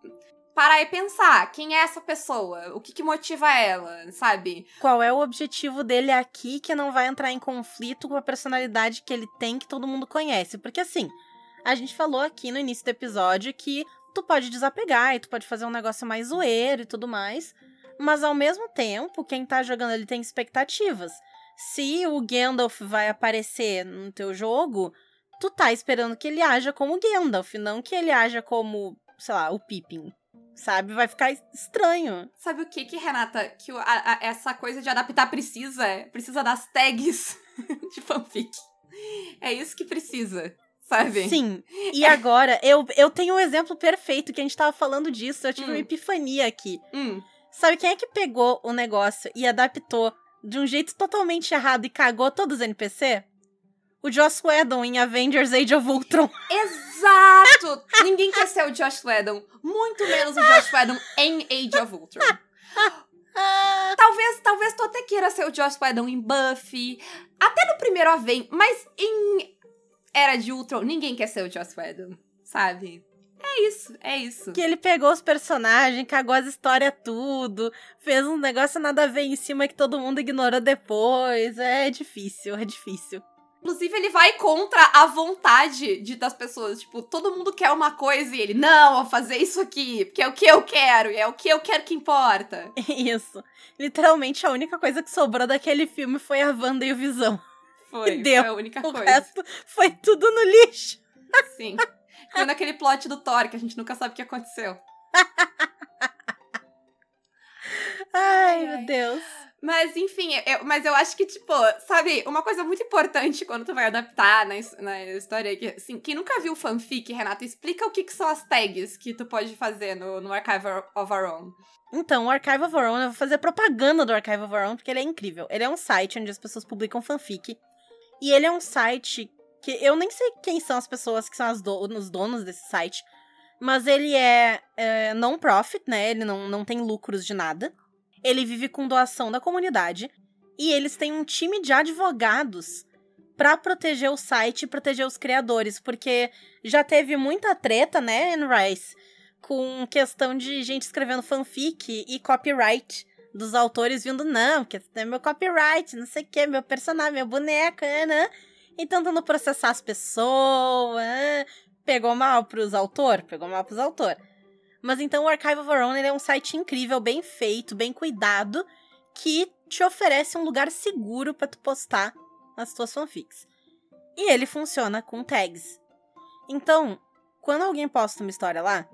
parar 0.58 0.82
e 0.82 0.88
pensar, 0.88 1.52
quem 1.52 1.76
é 1.76 1.84
essa 1.84 2.02
pessoa? 2.02 2.74
O 2.74 2.82
que, 2.82 2.91
que 2.91 3.04
motiva 3.04 3.48
ela, 3.48 4.12
sabe? 4.12 4.65
Qual 4.80 5.04
é 5.04 5.13
o 5.13 5.20
objetivo 5.20 5.84
dele 5.84 6.10
aqui 6.10 6.60
que 6.60 6.74
não 6.74 6.91
vai 6.91 7.06
entrar 7.06 7.32
em 7.32 7.38
conflito 7.38 8.10
com 8.10 8.15
a 8.15 8.24
personalidade 8.24 9.04
que 9.04 9.13
ele 9.13 9.28
tem 9.38 9.60
que 9.60 9.67
todo 9.67 9.86
mundo 9.86 10.08
conhece? 10.08 10.58
Porque 10.58 10.80
assim, 10.80 11.12
a 11.63 11.76
gente 11.76 11.93
falou 11.93 12.22
aqui 12.22 12.52
no 12.52 12.58
início 12.58 12.84
do 12.84 12.89
episódio 12.89 13.54
que 13.54 13.86
tu 14.15 14.24
pode 14.24 14.50
desapegar 14.50 15.13
e 15.13 15.20
tu 15.20 15.30
pode 15.30 15.46
fazer 15.46 15.63
um 15.63 15.70
negócio 15.70 16.08
mais 16.08 16.30
zoeiro 16.30 16.82
e 16.82 16.88
tudo 16.88 17.08
mais, 17.08 17.54
mas 18.00 18.24
ao 18.24 18.34
mesmo 18.34 18.67
tempo, 18.70 19.24
quem 19.24 19.46
tá 19.46 19.62
jogando 19.62 19.93
ele 19.93 20.08
tem 20.08 20.20
expectativas. 20.20 21.12
Se 21.56 22.08
o 22.08 22.20
Gandalf 22.20 22.82
vai 22.82 23.10
aparecer 23.10 23.86
no 23.86 24.12
teu 24.12 24.34
jogo, 24.34 24.91
tu 25.39 25.52
tá 25.52 25.72
esperando 25.72 26.17
que 26.17 26.28
ele 26.28 26.41
haja 26.41 26.74
como 26.74 27.00
Gandalf, 27.00 27.54
não 27.54 27.80
que 27.80 27.93
ele 27.93 28.10
haja 28.10 28.41
como, 28.41 28.98
sei 29.20 29.36
lá, 29.36 29.52
o 29.52 29.60
Pippin 29.60 30.12
sabe? 30.58 30.93
Vai 30.93 31.08
ficar 31.08 31.32
estranho. 31.54 32.30
Sabe 32.36 32.63
o 32.63 32.65
que 32.70 32.86
que, 32.86 32.98
Renata, 32.98 33.48
que 33.50 33.72
a, 33.72 33.84
a, 33.84 34.20
essa 34.22 34.54
coisa 34.54 34.82
de 34.82 34.89
adaptar 34.89 35.30
precisa? 35.30 35.86
Precisa 36.12 36.43
das 36.43 36.65
tags 36.72 37.38
de 37.93 38.02
fanfic. 38.02 38.52
É 39.39 39.54
isso 39.54 39.76
que 39.76 39.86
precisa, 39.86 40.56
sabe? 40.89 41.30
Sim. 41.30 41.63
E 41.93 42.04
é. 42.06 42.10
agora, 42.10 42.60
eu, 42.63 42.86
eu 42.98 43.10
tenho 43.10 43.36
um 43.36 43.39
exemplo 43.39 43.76
perfeito 43.76 44.34
que 44.34 44.41
a 44.41 44.43
gente 44.43 44.58
tava 44.58 44.74
falando 44.74 45.12
disso. 45.12 45.48
Eu 45.48 45.54
tive 45.54 45.70
hum. 45.70 45.74
uma 45.74 45.80
epifania 45.80 46.48
aqui. 46.48 46.80
Hum. 46.93 47.22
Sabe 47.52 47.78
quem 47.78 47.91
é 47.91 47.96
que 47.96 48.08
pegou 48.08 48.60
o 48.63 48.74
negócio 48.74 49.32
e 49.36 49.48
adaptou 49.48 50.13
de 50.43 50.60
um 50.60 50.67
jeito 50.67 50.96
totalmente 50.96 51.54
errado 51.54 51.86
e 51.86 51.89
cagou 51.89 52.30
todos 52.32 52.58
os 52.58 52.62
NPC? 52.62 53.24
O 54.08 54.12
Joss 54.12 54.41
Whedon 54.43 54.86
em 54.86 55.00
Avengers 55.00 55.54
Age 55.54 55.76
of 55.76 55.88
Ultron. 55.88 56.30
Exato! 56.50 57.84
Ninguém 58.04 58.32
quer 58.32 58.48
ser 58.48 58.65
o 58.65 58.72
Josh 58.72 59.04
Whedon. 59.04 59.43
Muito 59.62 60.08
menos 60.08 60.36
o 60.36 60.41
Josh 60.41 60.74
Whedon 60.74 60.98
em 61.17 61.46
Age 61.52 61.78
of 61.84 61.93
Ultron. 61.93 62.26
talvez, 63.98 64.39
talvez 64.41 64.74
tu 64.74 64.84
até 64.84 65.04
queira 65.04 65.30
ser 65.30 65.46
o 65.46 65.52
Josh 65.52 65.78
Whedon 65.82 66.08
em 66.08 66.20
Buffy. 66.20 67.00
Até 67.39 67.65
no 67.65 67.78
primeiro 67.78 68.10
Avengers. 68.12 68.50
Mas 68.50 68.88
em 68.98 69.58
Era 70.13 70.38
de 70.38 70.52
Ultron, 70.52 70.82
ninguém 70.82 71.15
quer 71.15 71.28
ser 71.28 71.43
o 71.48 71.52
Joss 71.52 71.78
Whedon. 71.78 72.17
Sabe? 72.43 73.06
É 73.39 73.67
isso, 73.67 73.93
é 74.02 74.17
isso. 74.17 74.52
Que 74.54 74.62
ele 74.62 74.78
pegou 74.78 75.12
os 75.12 75.22
personagens, 75.22 76.08
cagou 76.08 76.34
as 76.34 76.48
histórias 76.48 76.93
tudo, 77.04 77.72
fez 78.00 78.26
um 78.26 78.38
negócio 78.38 78.80
nada 78.80 79.04
a 79.04 79.08
ver 79.08 79.22
em 79.22 79.36
cima 79.36 79.67
que 79.67 79.76
todo 79.76 80.00
mundo 80.00 80.20
ignorou 80.20 80.60
depois. 80.60 81.60
É 81.60 81.89
difícil, 81.89 82.56
é 82.56 82.65
difícil. 82.65 83.22
Inclusive, 83.67 83.97
ele 83.97 84.10
vai 84.12 84.32
contra 84.34 84.82
a 84.93 85.08
vontade 85.08 85.97
de, 85.97 86.15
das 86.15 86.34
pessoas. 86.34 86.80
Tipo, 86.80 87.01
todo 87.01 87.36
mundo 87.36 87.51
quer 87.51 87.69
uma 87.71 87.91
coisa 87.91 88.34
e 88.34 88.39
ele, 88.39 88.53
não, 88.53 88.95
vou 88.95 89.06
fazer 89.06 89.36
isso 89.36 89.60
aqui, 89.60 90.06
porque 90.06 90.21
é 90.21 90.27
o 90.27 90.32
que 90.32 90.45
eu 90.45 90.62
quero, 90.62 91.12
e 91.12 91.17
é 91.17 91.27
o 91.27 91.34
que 91.34 91.49
eu 91.49 91.60
quero 91.60 91.84
que 91.84 91.93
importa. 91.93 92.71
Isso. 92.88 93.43
Literalmente, 93.77 94.45
a 94.47 94.51
única 94.51 94.80
coisa 94.80 95.03
que 95.03 95.12
sobrou 95.12 95.45
daquele 95.45 95.86
filme 95.86 96.17
foi 96.17 96.41
a 96.41 96.51
Wanda 96.51 96.86
e 96.86 96.93
o 96.93 96.95
Visão. 96.95 97.38
Foi, 97.91 98.12
e 98.12 98.17
deu. 98.23 98.41
foi 98.41 98.51
a 98.51 98.56
única 98.56 98.80
o 98.80 98.84
coisa. 98.84 98.99
O 98.99 99.06
resto 99.06 99.43
foi 99.65 99.89
tudo 99.91 100.32
no 100.32 100.43
lixo. 100.43 101.01
Sim. 101.58 101.75
Foi 102.32 102.45
naquele 102.45 102.71
plot 102.71 103.10
do 103.10 103.17
Thor, 103.17 103.49
que 103.49 103.58
a 103.58 103.60
gente 103.60 103.77
nunca 103.77 103.95
sabe 103.95 104.13
o 104.13 104.15
que 104.15 104.21
aconteceu. 104.21 104.80
ai, 108.13 108.63
ai, 108.63 108.65
meu 108.65 108.86
Deus. 108.86 109.23
Mas, 109.62 109.96
enfim, 109.96 110.30
eu, 110.46 110.63
mas 110.63 110.86
eu 110.86 110.93
acho 110.93 111.17
que, 111.17 111.26
tipo, 111.26 111.52
sabe, 111.88 112.24
uma 112.28 112.43
coisa 112.43 112.63
muito 112.63 112.84
importante 112.84 113.43
quando 113.43 113.65
tu 113.65 113.74
vai 113.74 113.86
adaptar 113.86 114.46
na, 114.46 114.56
na 114.80 115.04
história, 115.13 115.56
que, 115.58 115.67
assim, 115.70 116.00
quem 116.00 116.13
nunca 116.13 116.39
viu 116.39 116.56
fanfic, 116.56 117.12
Renata, 117.12 117.43
explica 117.43 117.86
o 117.86 117.91
que, 117.91 118.04
que 118.04 118.13
são 118.13 118.28
as 118.28 118.43
tags 118.43 118.96
que 118.98 119.15
tu 119.15 119.26
pode 119.26 119.56
fazer 119.56 119.96
no, 119.96 120.22
no 120.22 120.32
Archive 120.32 120.67
of 120.96 121.12
Our 121.12 121.34
Own. 121.34 121.52
Então, 121.91 122.26
o 122.26 122.30
Archive 122.30 122.63
of 122.63 122.76
Our 122.76 122.86
Own, 122.86 123.00
eu 123.00 123.10
vou 123.10 123.17
fazer 123.17 123.39
propaganda 123.39 124.06
do 124.06 124.13
Archive 124.13 124.43
of 124.43 124.54
Our 124.54 124.70
Own, 124.70 124.76
porque 124.76 124.91
ele 124.91 125.00
é 125.00 125.04
incrível. 125.04 125.48
Ele 125.50 125.63
é 125.63 125.70
um 125.70 125.78
site 125.78 126.20
onde 126.20 126.30
as 126.30 126.38
pessoas 126.38 126.63
publicam 126.63 127.02
fanfic. 127.02 127.58
E 128.22 128.32
ele 128.32 128.46
é 128.46 128.52
um 128.52 128.62
site 128.62 129.32
que 129.63 129.72
eu 129.84 129.96
nem 129.96 130.12
sei 130.12 130.32
quem 130.43 130.60
são 130.60 130.78
as 130.78 130.88
pessoas 130.88 131.28
que 131.28 131.36
são 131.36 131.52
do, 131.62 131.98
os 131.98 132.10
donos 132.10 132.43
desse 132.43 132.70
site, 132.70 133.04
mas 133.60 133.88
ele 133.88 134.13
é, 134.13 134.62
é 134.76 135.13
non-profit, 135.13 135.84
né? 135.88 136.12
Ele 136.12 136.24
não, 136.24 136.48
não 136.48 136.63
tem 136.63 136.80
lucros 136.80 137.26
de 137.26 137.34
nada. 137.34 137.74
Ele 138.23 138.45
vive 138.45 138.67
com 138.69 138.88
doação 138.88 139.32
da 139.32 139.39
comunidade 139.39 140.10
e 140.58 140.71
eles 140.71 140.95
têm 140.95 141.12
um 141.13 141.23
time 141.23 141.62
de 141.62 141.71
advogados 141.71 142.86
para 143.36 143.56
proteger 143.56 144.10
o 144.10 144.17
site 144.17 144.63
e 144.63 144.67
proteger 144.67 145.06
os 145.06 145.17
criadores, 145.17 145.80
porque 145.80 146.32
já 146.63 146.84
teve 146.84 147.15
muita 147.15 147.53
treta, 147.53 148.01
né, 148.01 148.34
Anne 148.34 148.47
Rice, 148.47 148.95
com 149.39 149.86
questão 149.88 150.36
de 150.36 150.63
gente 150.63 150.82
escrevendo 150.82 151.21
fanfic 151.21 152.06
e 152.08 152.19
copyright 152.19 153.06
dos 153.34 153.53
autores 153.53 154.03
vindo, 154.03 154.23
não, 154.25 154.63
porque 154.63 154.80
tem 154.80 155.06
meu 155.06 155.19
copyright, 155.19 155.95
não 155.95 156.08
sei 156.08 156.23
o 156.23 156.27
que, 156.27 156.47
meu 156.47 156.63
personagem, 156.63 157.13
meu 157.13 157.25
boneco, 157.25 157.86
né? 157.86 158.30
E 158.77 158.86
tentando 158.86 159.21
processar 159.21 159.69
as 159.69 159.82
pessoas. 159.82 161.06
Pegou 161.86 162.15
mal 162.15 162.43
pros 162.45 162.73
autores? 162.73 163.25
Pegou 163.25 163.47
mal 163.47 163.63
pros 163.63 163.80
autores. 163.80 164.17
Mas 164.82 165.00
então 165.00 165.24
o 165.24 165.28
Archive 165.28 165.60
of 165.60 165.70
Our 165.70 165.82
Own 165.82 165.96
é 165.96 166.13
um 166.13 166.20
site 166.20 166.56
incrível, 166.56 167.00
bem 167.00 167.22
feito, 167.22 167.76
bem 167.76 167.92
cuidado, 167.92 168.66
que 169.13 169.52
te 169.68 169.84
oferece 169.84 170.38
um 170.38 170.44
lugar 170.44 170.72
seguro 170.72 171.34
para 171.34 171.48
tu 171.48 171.58
postar 171.60 172.13
as 172.56 172.74
tuas 172.74 172.94
fanfics. 172.94 173.48
E 174.16 174.32
ele 174.32 174.46
funciona 174.46 175.02
com 175.02 175.24
tags. 175.24 175.80
Então, 176.50 177.00
quando 177.42 177.63
alguém 177.63 177.88
posta 177.88 178.24
uma 178.24 178.30
história 178.30 178.62
lá, 178.62 178.88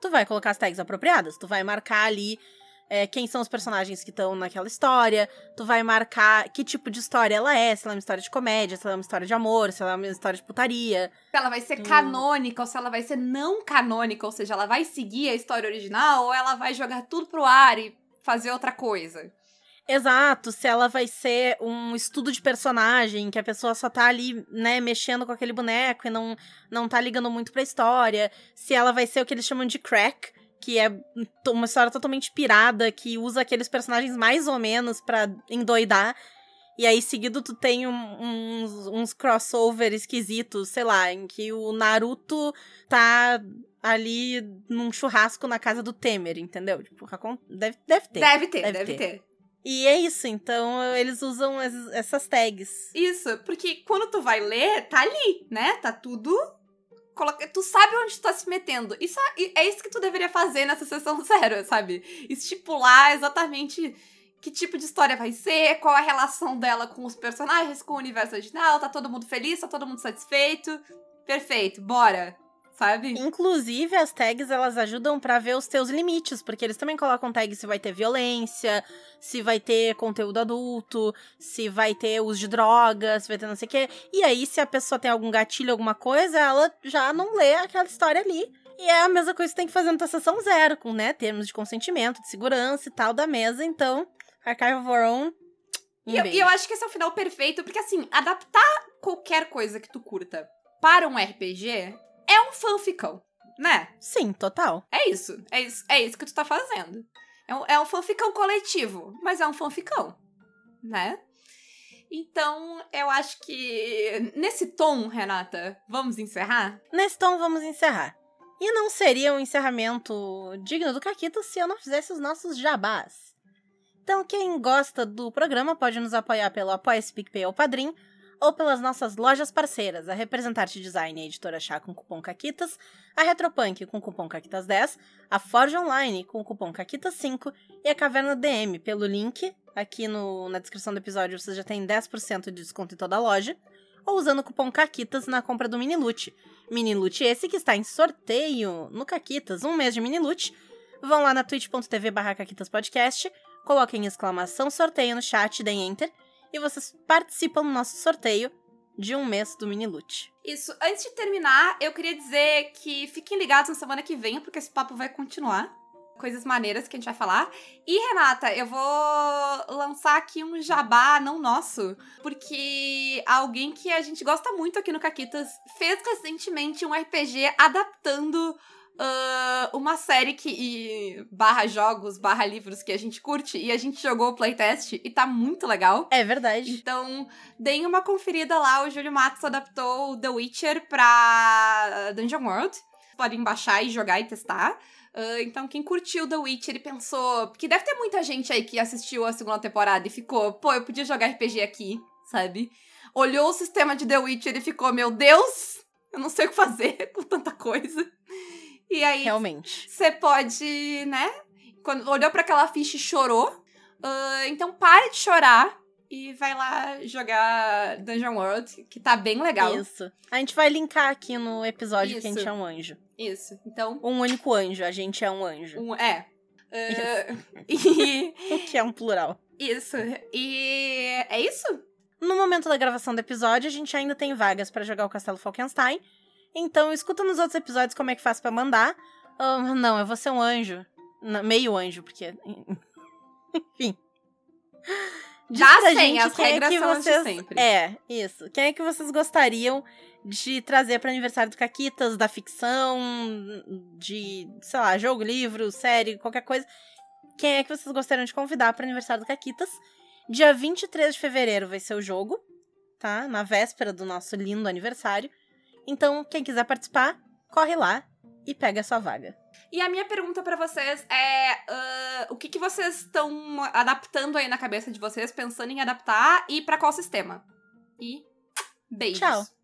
tu 0.00 0.10
vai 0.10 0.26
colocar 0.26 0.50
as 0.50 0.58
tags 0.58 0.78
apropriadas, 0.78 1.38
tu 1.38 1.46
vai 1.46 1.62
marcar 1.62 2.06
ali 2.06 2.38
é, 2.88 3.06
quem 3.06 3.26
são 3.26 3.40
os 3.40 3.48
personagens 3.48 4.04
que 4.04 4.10
estão 4.10 4.34
naquela 4.34 4.66
história, 4.66 5.28
tu 5.56 5.64
vai 5.64 5.82
marcar 5.82 6.48
que 6.50 6.64
tipo 6.64 6.90
de 6.90 7.00
história 7.00 7.34
ela 7.34 7.56
é, 7.56 7.74
se 7.74 7.84
ela 7.84 7.92
é 7.92 7.96
uma 7.96 7.98
história 7.98 8.22
de 8.22 8.30
comédia, 8.30 8.76
se 8.76 8.86
ela 8.86 8.92
é 8.92 8.96
uma 8.96 9.02
história 9.02 9.26
de 9.26 9.34
amor, 9.34 9.72
se 9.72 9.82
ela 9.82 9.92
é 9.92 9.96
uma 9.96 10.06
história 10.06 10.36
de 10.36 10.42
putaria. 10.44 11.10
Se 11.30 11.36
ela 11.36 11.48
vai 11.48 11.60
ser 11.60 11.80
hum. 11.80 11.82
canônica 11.82 12.62
ou 12.62 12.66
se 12.66 12.76
ela 12.76 12.90
vai 12.90 13.02
ser 13.02 13.16
não 13.16 13.64
canônica, 13.64 14.24
ou 14.24 14.32
seja, 14.32 14.54
ela 14.54 14.66
vai 14.66 14.84
seguir 14.84 15.28
a 15.28 15.34
história 15.34 15.68
original 15.68 16.24
ou 16.24 16.34
ela 16.34 16.54
vai 16.54 16.74
jogar 16.74 17.02
tudo 17.02 17.26
pro 17.26 17.44
ar 17.44 17.78
e 17.78 17.96
fazer 18.22 18.50
outra 18.50 18.72
coisa. 18.72 19.32
Exato, 19.88 20.50
se 20.50 20.66
ela 20.66 20.88
vai 20.88 21.06
ser 21.06 21.56
um 21.60 21.94
estudo 21.94 22.32
de 22.32 22.42
personagem, 22.42 23.30
que 23.30 23.38
a 23.38 23.42
pessoa 23.42 23.72
só 23.72 23.88
tá 23.88 24.06
ali, 24.06 24.44
né, 24.50 24.80
mexendo 24.80 25.24
com 25.24 25.30
aquele 25.30 25.52
boneco 25.52 26.08
e 26.08 26.10
não, 26.10 26.36
não 26.68 26.88
tá 26.88 27.00
ligando 27.00 27.30
muito 27.30 27.52
pra 27.52 27.62
história. 27.62 28.30
Se 28.52 28.74
ela 28.74 28.90
vai 28.90 29.06
ser 29.06 29.20
o 29.20 29.24
que 29.24 29.32
eles 29.32 29.44
chamam 29.44 29.64
de 29.64 29.78
crack, 29.78 30.32
que 30.60 30.78
é 30.78 30.90
uma 31.48 31.66
história 31.66 31.90
totalmente 31.90 32.32
pirada, 32.32 32.90
que 32.90 33.18
usa 33.18 33.40
aqueles 33.40 33.68
personagens 33.68 34.16
mais 34.16 34.46
ou 34.46 34.58
menos 34.58 35.00
para 35.00 35.30
endoidar. 35.50 36.16
E 36.78 36.86
aí, 36.86 37.00
seguido, 37.00 37.40
tu 37.40 37.54
tem 37.54 37.86
um, 37.86 38.16
uns, 38.20 38.86
uns 38.88 39.12
crossover 39.14 39.94
esquisitos, 39.94 40.68
sei 40.68 40.84
lá, 40.84 41.10
em 41.10 41.26
que 41.26 41.52
o 41.52 41.72
Naruto 41.72 42.52
tá 42.88 43.40
ali 43.82 44.42
num 44.68 44.92
churrasco 44.92 45.46
na 45.46 45.58
casa 45.58 45.82
do 45.82 45.92
Temer, 45.92 46.38
entendeu? 46.38 46.82
Tipo, 46.82 47.06
deve, 47.48 47.78
deve 47.86 48.08
ter. 48.08 48.20
Deve 48.20 48.46
ter, 48.48 48.62
deve, 48.62 48.72
deve 48.72 48.94
ter. 48.94 48.98
ter. 48.98 49.22
E 49.68 49.84
é 49.86 49.98
isso, 49.98 50.28
então 50.28 50.94
eles 50.94 51.22
usam 51.22 51.60
essas 51.60 52.28
tags. 52.28 52.94
Isso, 52.94 53.36
porque 53.38 53.82
quando 53.84 54.08
tu 54.10 54.22
vai 54.22 54.38
ler, 54.38 54.82
tá 54.88 55.00
ali, 55.00 55.46
né? 55.50 55.76
Tá 55.78 55.92
tudo 55.92 56.32
Coloca, 57.16 57.48
tu 57.48 57.62
sabe 57.62 57.96
onde 57.96 58.14
tu 58.14 58.20
tá 58.20 58.32
se 58.34 58.46
metendo. 58.46 58.94
Isso 59.00 59.18
é, 59.18 59.62
é 59.62 59.68
isso 59.68 59.82
que 59.82 59.88
tu 59.88 59.98
deveria 59.98 60.28
fazer 60.28 60.66
nessa 60.66 60.84
sessão 60.84 61.18
zero, 61.24 61.64
sabe? 61.64 62.04
Estipular 62.28 63.14
exatamente 63.14 63.96
que 64.38 64.50
tipo 64.50 64.76
de 64.76 64.84
história 64.84 65.16
vai 65.16 65.32
ser, 65.32 65.76
qual 65.80 65.94
a 65.94 66.00
relação 66.00 66.58
dela 66.58 66.86
com 66.86 67.06
os 67.06 67.16
personagens, 67.16 67.82
com 67.82 67.94
o 67.94 67.98
universo 67.98 68.34
original, 68.34 68.78
tá 68.78 68.88
todo 68.90 69.08
mundo 69.08 69.26
feliz, 69.26 69.58
tá 69.58 69.66
todo 69.66 69.86
mundo 69.86 69.98
satisfeito. 69.98 70.78
Perfeito, 71.24 71.80
bora. 71.80 72.36
Sabe? 72.76 73.12
Inclusive, 73.18 73.96
as 73.96 74.12
tags 74.12 74.50
elas 74.50 74.76
ajudam 74.76 75.18
para 75.18 75.38
ver 75.38 75.56
os 75.56 75.66
teus 75.66 75.88
limites, 75.88 76.42
porque 76.42 76.62
eles 76.62 76.76
também 76.76 76.94
colocam 76.94 77.32
tag 77.32 77.56
se 77.56 77.66
vai 77.66 77.78
ter 77.78 77.90
violência, 77.90 78.84
se 79.18 79.40
vai 79.40 79.58
ter 79.58 79.94
conteúdo 79.94 80.40
adulto, 80.40 81.14
se 81.38 81.70
vai 81.70 81.94
ter 81.94 82.20
uso 82.20 82.38
de 82.38 82.48
drogas, 82.48 83.22
se 83.22 83.28
vai 83.28 83.38
ter 83.38 83.46
não 83.46 83.56
sei 83.56 83.66
o 83.66 83.70
quê. 83.70 83.88
E 84.12 84.22
aí, 84.22 84.44
se 84.44 84.60
a 84.60 84.66
pessoa 84.66 84.98
tem 84.98 85.10
algum 85.10 85.30
gatilho, 85.30 85.70
alguma 85.70 85.94
coisa, 85.94 86.38
ela 86.38 86.70
já 86.84 87.14
não 87.14 87.34
lê 87.34 87.54
aquela 87.54 87.86
história 87.86 88.20
ali. 88.20 88.44
E 88.78 88.90
é 88.90 89.00
a 89.00 89.08
mesma 89.08 89.32
coisa 89.32 89.50
que 89.50 89.56
tem 89.56 89.66
que 89.66 89.72
fazer 89.72 89.90
na 89.90 89.96
tua 89.96 90.06
sessão 90.06 90.38
zero, 90.42 90.76
com, 90.76 90.92
né, 90.92 91.14
termos 91.14 91.46
de 91.46 91.54
consentimento, 91.54 92.20
de 92.20 92.28
segurança 92.28 92.90
e 92.90 92.92
tal 92.92 93.14
da 93.14 93.26
mesa. 93.26 93.64
Então, 93.64 94.06
Archive 94.44 94.74
of 94.74 94.86
Our 94.86 95.10
Own. 95.10 95.32
Um 96.06 96.12
e, 96.12 96.18
eu, 96.18 96.26
e 96.26 96.38
eu 96.38 96.48
acho 96.48 96.68
que 96.68 96.74
esse 96.74 96.84
é 96.84 96.86
o 96.86 96.90
final 96.90 97.12
perfeito, 97.12 97.64
porque 97.64 97.78
assim, 97.78 98.06
adaptar 98.10 98.84
qualquer 99.00 99.48
coisa 99.48 99.80
que 99.80 99.88
tu 99.88 99.98
curta 99.98 100.46
para 100.78 101.08
um 101.08 101.16
RPG 101.16 101.96
é 102.28 102.40
um 102.48 102.52
fanficão, 102.52 103.22
né? 103.58 103.88
Sim, 104.00 104.32
total. 104.32 104.86
É 104.90 105.08
isso. 105.08 105.42
É 105.50 105.60
isso, 105.60 105.84
é 105.88 106.02
isso 106.02 106.18
que 106.18 106.26
tu 106.26 106.34
tá 106.34 106.44
fazendo. 106.44 107.04
É 107.48 107.54
um, 107.54 107.66
é 107.66 107.80
um 107.80 107.86
fanficão 107.86 108.32
coletivo, 108.32 109.14
mas 109.22 109.40
é 109.40 109.46
um 109.46 109.52
fanficão, 109.52 110.16
né? 110.82 111.20
Então, 112.10 112.82
eu 112.92 113.10
acho 113.10 113.40
que 113.40 114.32
nesse 114.36 114.68
tom, 114.68 115.08
Renata, 115.08 115.76
vamos 115.88 116.18
encerrar? 116.18 116.80
Nesse 116.92 117.18
tom, 117.18 117.38
vamos 117.38 117.62
encerrar. 117.62 118.16
E 118.60 118.72
não 118.72 118.88
seria 118.88 119.34
um 119.34 119.40
encerramento 119.40 120.14
digno 120.64 120.92
do 120.92 121.00
Caquito 121.00 121.42
se 121.42 121.58
eu 121.58 121.68
não 121.68 121.76
fizesse 121.76 122.12
os 122.12 122.18
nossos 122.18 122.56
jabás. 122.56 123.34
Então, 124.02 124.24
quem 124.24 124.58
gosta 124.60 125.04
do 125.04 125.32
programa 125.32 125.74
pode 125.74 125.98
nos 125.98 126.14
apoiar 126.14 126.50
pelo 126.50 126.70
Apoia-se 126.70 127.12
PicPay 127.12 127.44
ou 127.44 127.52
Padrim, 127.52 127.92
ou 128.40 128.52
pelas 128.52 128.80
nossas 128.80 129.16
lojas 129.16 129.50
parceiras, 129.50 130.08
a 130.08 130.14
Representarte 130.14 130.80
Design 130.80 131.20
e 131.20 131.24
a 131.24 131.26
Editora 131.26 131.58
Chá 131.58 131.80
com 131.80 131.94
cupom 131.94 132.20
CAQUITAS, 132.20 132.78
a 133.16 133.22
Retropunk 133.22 133.86
com 133.86 134.00
cupom 134.00 134.28
CAQUITAS10, 134.28 134.98
a 135.30 135.38
Forge 135.38 135.76
Online 135.76 136.24
com 136.24 136.44
cupom 136.44 136.72
CAQUITAS5 136.72 137.52
e 137.84 137.88
a 137.88 137.94
Caverna 137.94 138.36
DM 138.36 138.78
pelo 138.78 139.06
link, 139.06 139.54
aqui 139.74 140.06
no, 140.06 140.48
na 140.48 140.58
descrição 140.58 140.92
do 140.92 140.98
episódio 140.98 141.38
você 141.38 141.54
já 141.54 141.64
tem 141.64 141.86
10% 141.86 142.46
de 142.46 142.50
desconto 142.52 142.94
em 142.94 142.98
toda 142.98 143.16
a 143.16 143.20
loja, 143.20 143.56
ou 144.04 144.16
usando 144.16 144.38
o 144.38 144.44
cupom 144.44 144.70
CAQUITAS 144.70 145.26
na 145.26 145.42
compra 145.42 145.68
do 145.68 145.78
Mini 145.78 145.96
Loot. 145.96 146.34
Mini 146.70 146.94
Loot 146.94 147.24
esse 147.24 147.48
que 147.48 147.56
está 147.56 147.74
em 147.74 147.82
sorteio 147.82 148.88
no 148.92 149.04
Caquitas, 149.04 149.64
um 149.64 149.74
mês 149.74 149.94
de 149.94 150.00
Mini 150.00 150.18
Loot. 150.18 150.54
Vão 151.02 151.22
lá 151.22 151.34
na 151.34 151.44
twitch.tv 151.44 152.10
barra 152.10 152.36
Podcast, 152.70 153.30
coloquem 153.64 154.06
exclamação 154.06 154.70
sorteio 154.70 155.14
no 155.14 155.22
chat, 155.22 155.62
deem 155.62 155.88
enter, 155.88 156.10
e 156.56 156.60
vocês 156.60 156.94
participam 157.06 157.62
do 157.62 157.70
nosso 157.70 157.96
sorteio 157.96 158.50
de 158.98 159.14
um 159.14 159.24
mês 159.24 159.54
do 159.56 159.66
Mini 159.66 159.86
Loot. 159.86 160.32
Isso. 160.44 160.74
Antes 160.82 161.04
de 161.04 161.10
terminar, 161.10 161.76
eu 161.80 161.92
queria 161.92 162.16
dizer 162.16 162.72
que 162.72 163.06
fiquem 163.08 163.38
ligados 163.38 163.68
na 163.68 163.74
semana 163.74 164.02
que 164.02 164.16
vem, 164.16 164.40
porque 164.40 164.58
esse 164.58 164.70
papo 164.70 164.96
vai 164.96 165.08
continuar. 165.08 165.70
Coisas 166.18 166.46
maneiras 166.46 166.88
que 166.88 166.96
a 166.96 166.98
gente 166.98 167.04
vai 167.04 167.12
falar. 167.12 167.50
E, 167.86 168.08
Renata, 168.08 168.50
eu 168.54 168.64
vou 168.64 169.76
lançar 169.76 170.16
aqui 170.16 170.42
um 170.42 170.62
jabá 170.62 171.20
não 171.20 171.38
nosso, 171.38 171.94
porque 172.22 173.22
alguém 173.26 173.72
que 173.72 173.92
a 173.92 174.00
gente 174.00 174.24
gosta 174.24 174.50
muito 174.52 174.78
aqui 174.78 174.90
no 174.90 175.00
Caquitas 175.00 175.48
fez 175.76 176.00
recentemente 176.06 176.86
um 176.86 176.94
RPG 176.94 177.52
adaptando 177.58 178.58
uh, 179.00 179.76
uma 179.76 179.96
série 179.96 180.34
que. 180.34 180.48
E, 180.50 181.26
barra 181.30 181.66
jogos, 181.66 182.18
barra 182.18 182.44
livros 182.46 182.82
que 182.82 182.92
a 182.92 182.98
gente 182.98 183.20
curte. 183.20 183.58
E 183.58 183.70
a 183.70 183.76
gente 183.76 184.02
jogou 184.02 184.30
o 184.30 184.34
playtest 184.34 184.92
e 184.92 185.10
tá 185.10 185.26
muito 185.26 185.66
legal. 185.66 186.08
É 186.10 186.24
verdade. 186.24 186.70
Então, 186.70 187.28
deem 187.58 187.86
uma 187.86 188.02
conferida 188.02 188.58
lá. 188.58 188.84
O 188.84 188.90
Júlio 188.90 189.12
Matos 189.12 189.44
adaptou 189.44 190.16
The 190.18 190.28
Witcher 190.28 190.88
pra 190.88 192.12
Dungeon 192.14 192.44
World. 192.44 192.76
Podem 193.16 193.42
baixar 193.42 193.82
e 193.82 193.90
jogar 193.90 194.20
e 194.20 194.24
testar. 194.24 194.78
Uh, 195.14 195.40
então, 195.40 195.66
quem 195.66 195.82
curtiu 195.82 196.28
The 196.28 196.36
Witcher 196.36 196.76
e 196.76 196.80
pensou. 196.80 197.48
Porque 197.48 197.68
deve 197.68 197.84
ter 197.84 197.94
muita 197.94 198.22
gente 198.22 198.52
aí 198.52 198.64
que 198.64 198.78
assistiu 198.78 199.24
a 199.24 199.32
segunda 199.32 199.58
temporada 199.58 200.06
e 200.06 200.10
ficou, 200.10 200.52
pô, 200.54 200.72
eu 200.72 200.84
podia 200.84 201.04
jogar 201.04 201.28
RPG 201.28 201.62
aqui, 201.62 202.00
sabe? 202.30 202.70
Olhou 203.14 203.48
o 203.48 203.52
sistema 203.54 203.96
de 203.96 204.04
The 204.04 204.18
Witcher 204.18 204.54
e 204.56 204.60
ficou, 204.60 204.92
meu 204.92 205.10
Deus, 205.10 205.82
eu 206.12 206.18
não 206.18 206.28
sei 206.28 206.44
o 206.44 206.48
que 206.50 206.54
fazer 206.54 207.10
com 207.16 207.22
tanta 207.22 207.50
coisa. 207.50 208.06
E 208.90 209.02
aí. 209.02 209.24
Realmente. 209.24 209.88
Você 209.88 210.12
pode, 210.12 211.04
né? 211.06 211.32
Quando 211.82 212.08
olhou 212.10 212.30
para 212.30 212.40
aquela 212.40 212.66
ficha 212.68 212.96
e 212.96 213.00
chorou. 213.00 213.48
Uh, 213.48 214.48
então 214.48 214.72
pare 214.72 215.10
de 215.10 215.16
chorar 215.16 215.78
e 216.10 216.32
vai 216.34 216.54
lá 216.54 217.04
jogar 217.04 217.96
Dungeon 217.98 218.36
World, 218.36 218.86
que 218.88 219.00
tá 219.00 219.16
bem 219.16 219.40
legal. 219.42 219.74
Isso. 219.74 220.10
A 220.30 220.38
gente 220.38 220.54
vai 220.54 220.68
linkar 220.68 221.10
aqui 221.10 221.38
no 221.38 221.64
episódio 221.64 222.12
Isso. 222.12 222.20
que 222.20 222.26
a 222.26 222.30
gente 222.30 222.48
é 222.48 222.52
um 222.52 222.64
anjo. 222.64 222.96
Isso. 223.18 223.58
Então. 223.66 223.98
Um 224.02 224.20
único 224.20 224.52
anjo, 224.52 224.84
a 224.84 224.90
gente 224.90 225.24
é 225.24 225.30
um 225.30 225.44
anjo. 225.44 225.80
Um, 225.80 225.94
é. 225.94 226.26
Uh, 226.70 227.64
e... 227.68 228.34
o 228.54 228.58
que 228.60 228.76
é 228.76 228.82
um 228.82 228.92
plural. 228.92 229.40
Isso. 229.58 229.96
E 230.32 231.24
é 231.28 231.40
isso? 231.40 231.66
No 232.20 232.36
momento 232.36 232.68
da 232.68 232.76
gravação 232.76 233.14
do 233.14 233.20
episódio, 233.20 233.68
a 233.68 233.72
gente 233.72 233.96
ainda 233.96 234.14
tem 234.14 234.34
vagas 234.34 234.70
para 234.70 234.84
jogar 234.84 235.06
o 235.06 235.08
Castelo 235.08 235.36
Falkenstein. 235.36 236.00
Então, 236.56 236.90
escuta 236.90 237.22
nos 237.22 237.38
outros 237.38 237.54
episódios 237.54 237.94
como 237.94 238.10
é 238.10 238.16
que 238.16 238.22
faz 238.22 238.40
para 238.40 238.50
mandar. 238.50 238.96
Uh, 239.38 239.74
não, 239.74 239.98
eu 239.98 240.06
vou 240.06 240.16
ser 240.16 240.30
um 240.30 240.40
anjo. 240.40 240.84
Não, 241.20 241.42
meio 241.42 241.76
anjo, 241.76 242.02
porque. 242.02 242.34
Enfim. 243.54 243.94
Já 245.50 245.80
pra 245.80 245.94
gente 245.94 246.18
as 246.18 246.34
quem 246.34 246.56
é 246.56 246.60
que 246.60 246.80
vocês... 246.80 247.22
sempre. 247.22 247.60
É, 247.60 247.96
isso. 248.08 248.50
Quem 248.50 248.64
é 248.64 248.72
que 248.72 248.82
vocês 248.82 249.10
gostariam 249.10 249.84
de 250.24 250.60
trazer 250.62 250.98
para 250.98 251.10
aniversário 251.10 251.50
do 251.50 251.56
Caquitas, 251.56 252.16
da 252.16 252.26
ficção, 252.26 252.98
de, 253.96 254.48
sei 254.60 254.80
lá, 254.80 254.98
jogo, 254.98 255.22
livro, 255.22 255.70
série, 255.70 256.18
qualquer 256.18 256.40
coisa. 256.40 256.66
Quem 257.38 257.56
é 257.56 257.62
que 257.62 257.76
vocês 257.76 257.92
gostariam 257.92 258.24
de 258.24 258.34
convidar 258.34 258.72
para 258.72 258.84
aniversário 258.84 259.22
do 259.22 259.26
Caquitas? 259.26 259.68
Dia 260.28 260.52
23 260.52 261.14
de 261.14 261.20
fevereiro 261.20 261.68
vai 261.68 261.78
ser 261.78 261.94
o 261.94 262.02
jogo, 262.02 262.40
tá? 262.98 263.28
Na 263.28 263.42
véspera 263.42 263.92
do 263.92 264.04
nosso 264.04 264.34
lindo 264.34 264.68
aniversário. 264.68 265.30
Então, 265.86 266.24
quem 266.24 266.42
quiser 266.42 266.64
participar, 266.64 267.18
corre 267.50 267.76
lá 267.76 268.04
e 268.46 268.54
pega 268.54 268.80
a 268.80 268.84
sua 268.84 268.98
vaga. 268.98 269.36
E 269.72 269.80
a 269.80 269.88
minha 269.88 270.04
pergunta 270.04 270.42
para 270.42 270.56
vocês 270.56 271.06
é: 271.10 271.52
uh, 271.52 272.34
o 272.34 272.36
que, 272.36 272.48
que 272.48 272.58
vocês 272.58 273.02
estão 273.02 273.62
adaptando 273.72 274.38
aí 274.38 274.48
na 274.48 274.58
cabeça 274.58 274.90
de 274.90 275.00
vocês, 275.00 275.32
pensando 275.32 275.70
em 275.70 275.80
adaptar 275.80 276.44
e 276.48 276.62
para 276.62 276.78
qual 276.78 276.92
sistema? 276.92 277.44
E 278.00 278.24
beijos. 278.90 279.18
Tchau. 279.20 279.55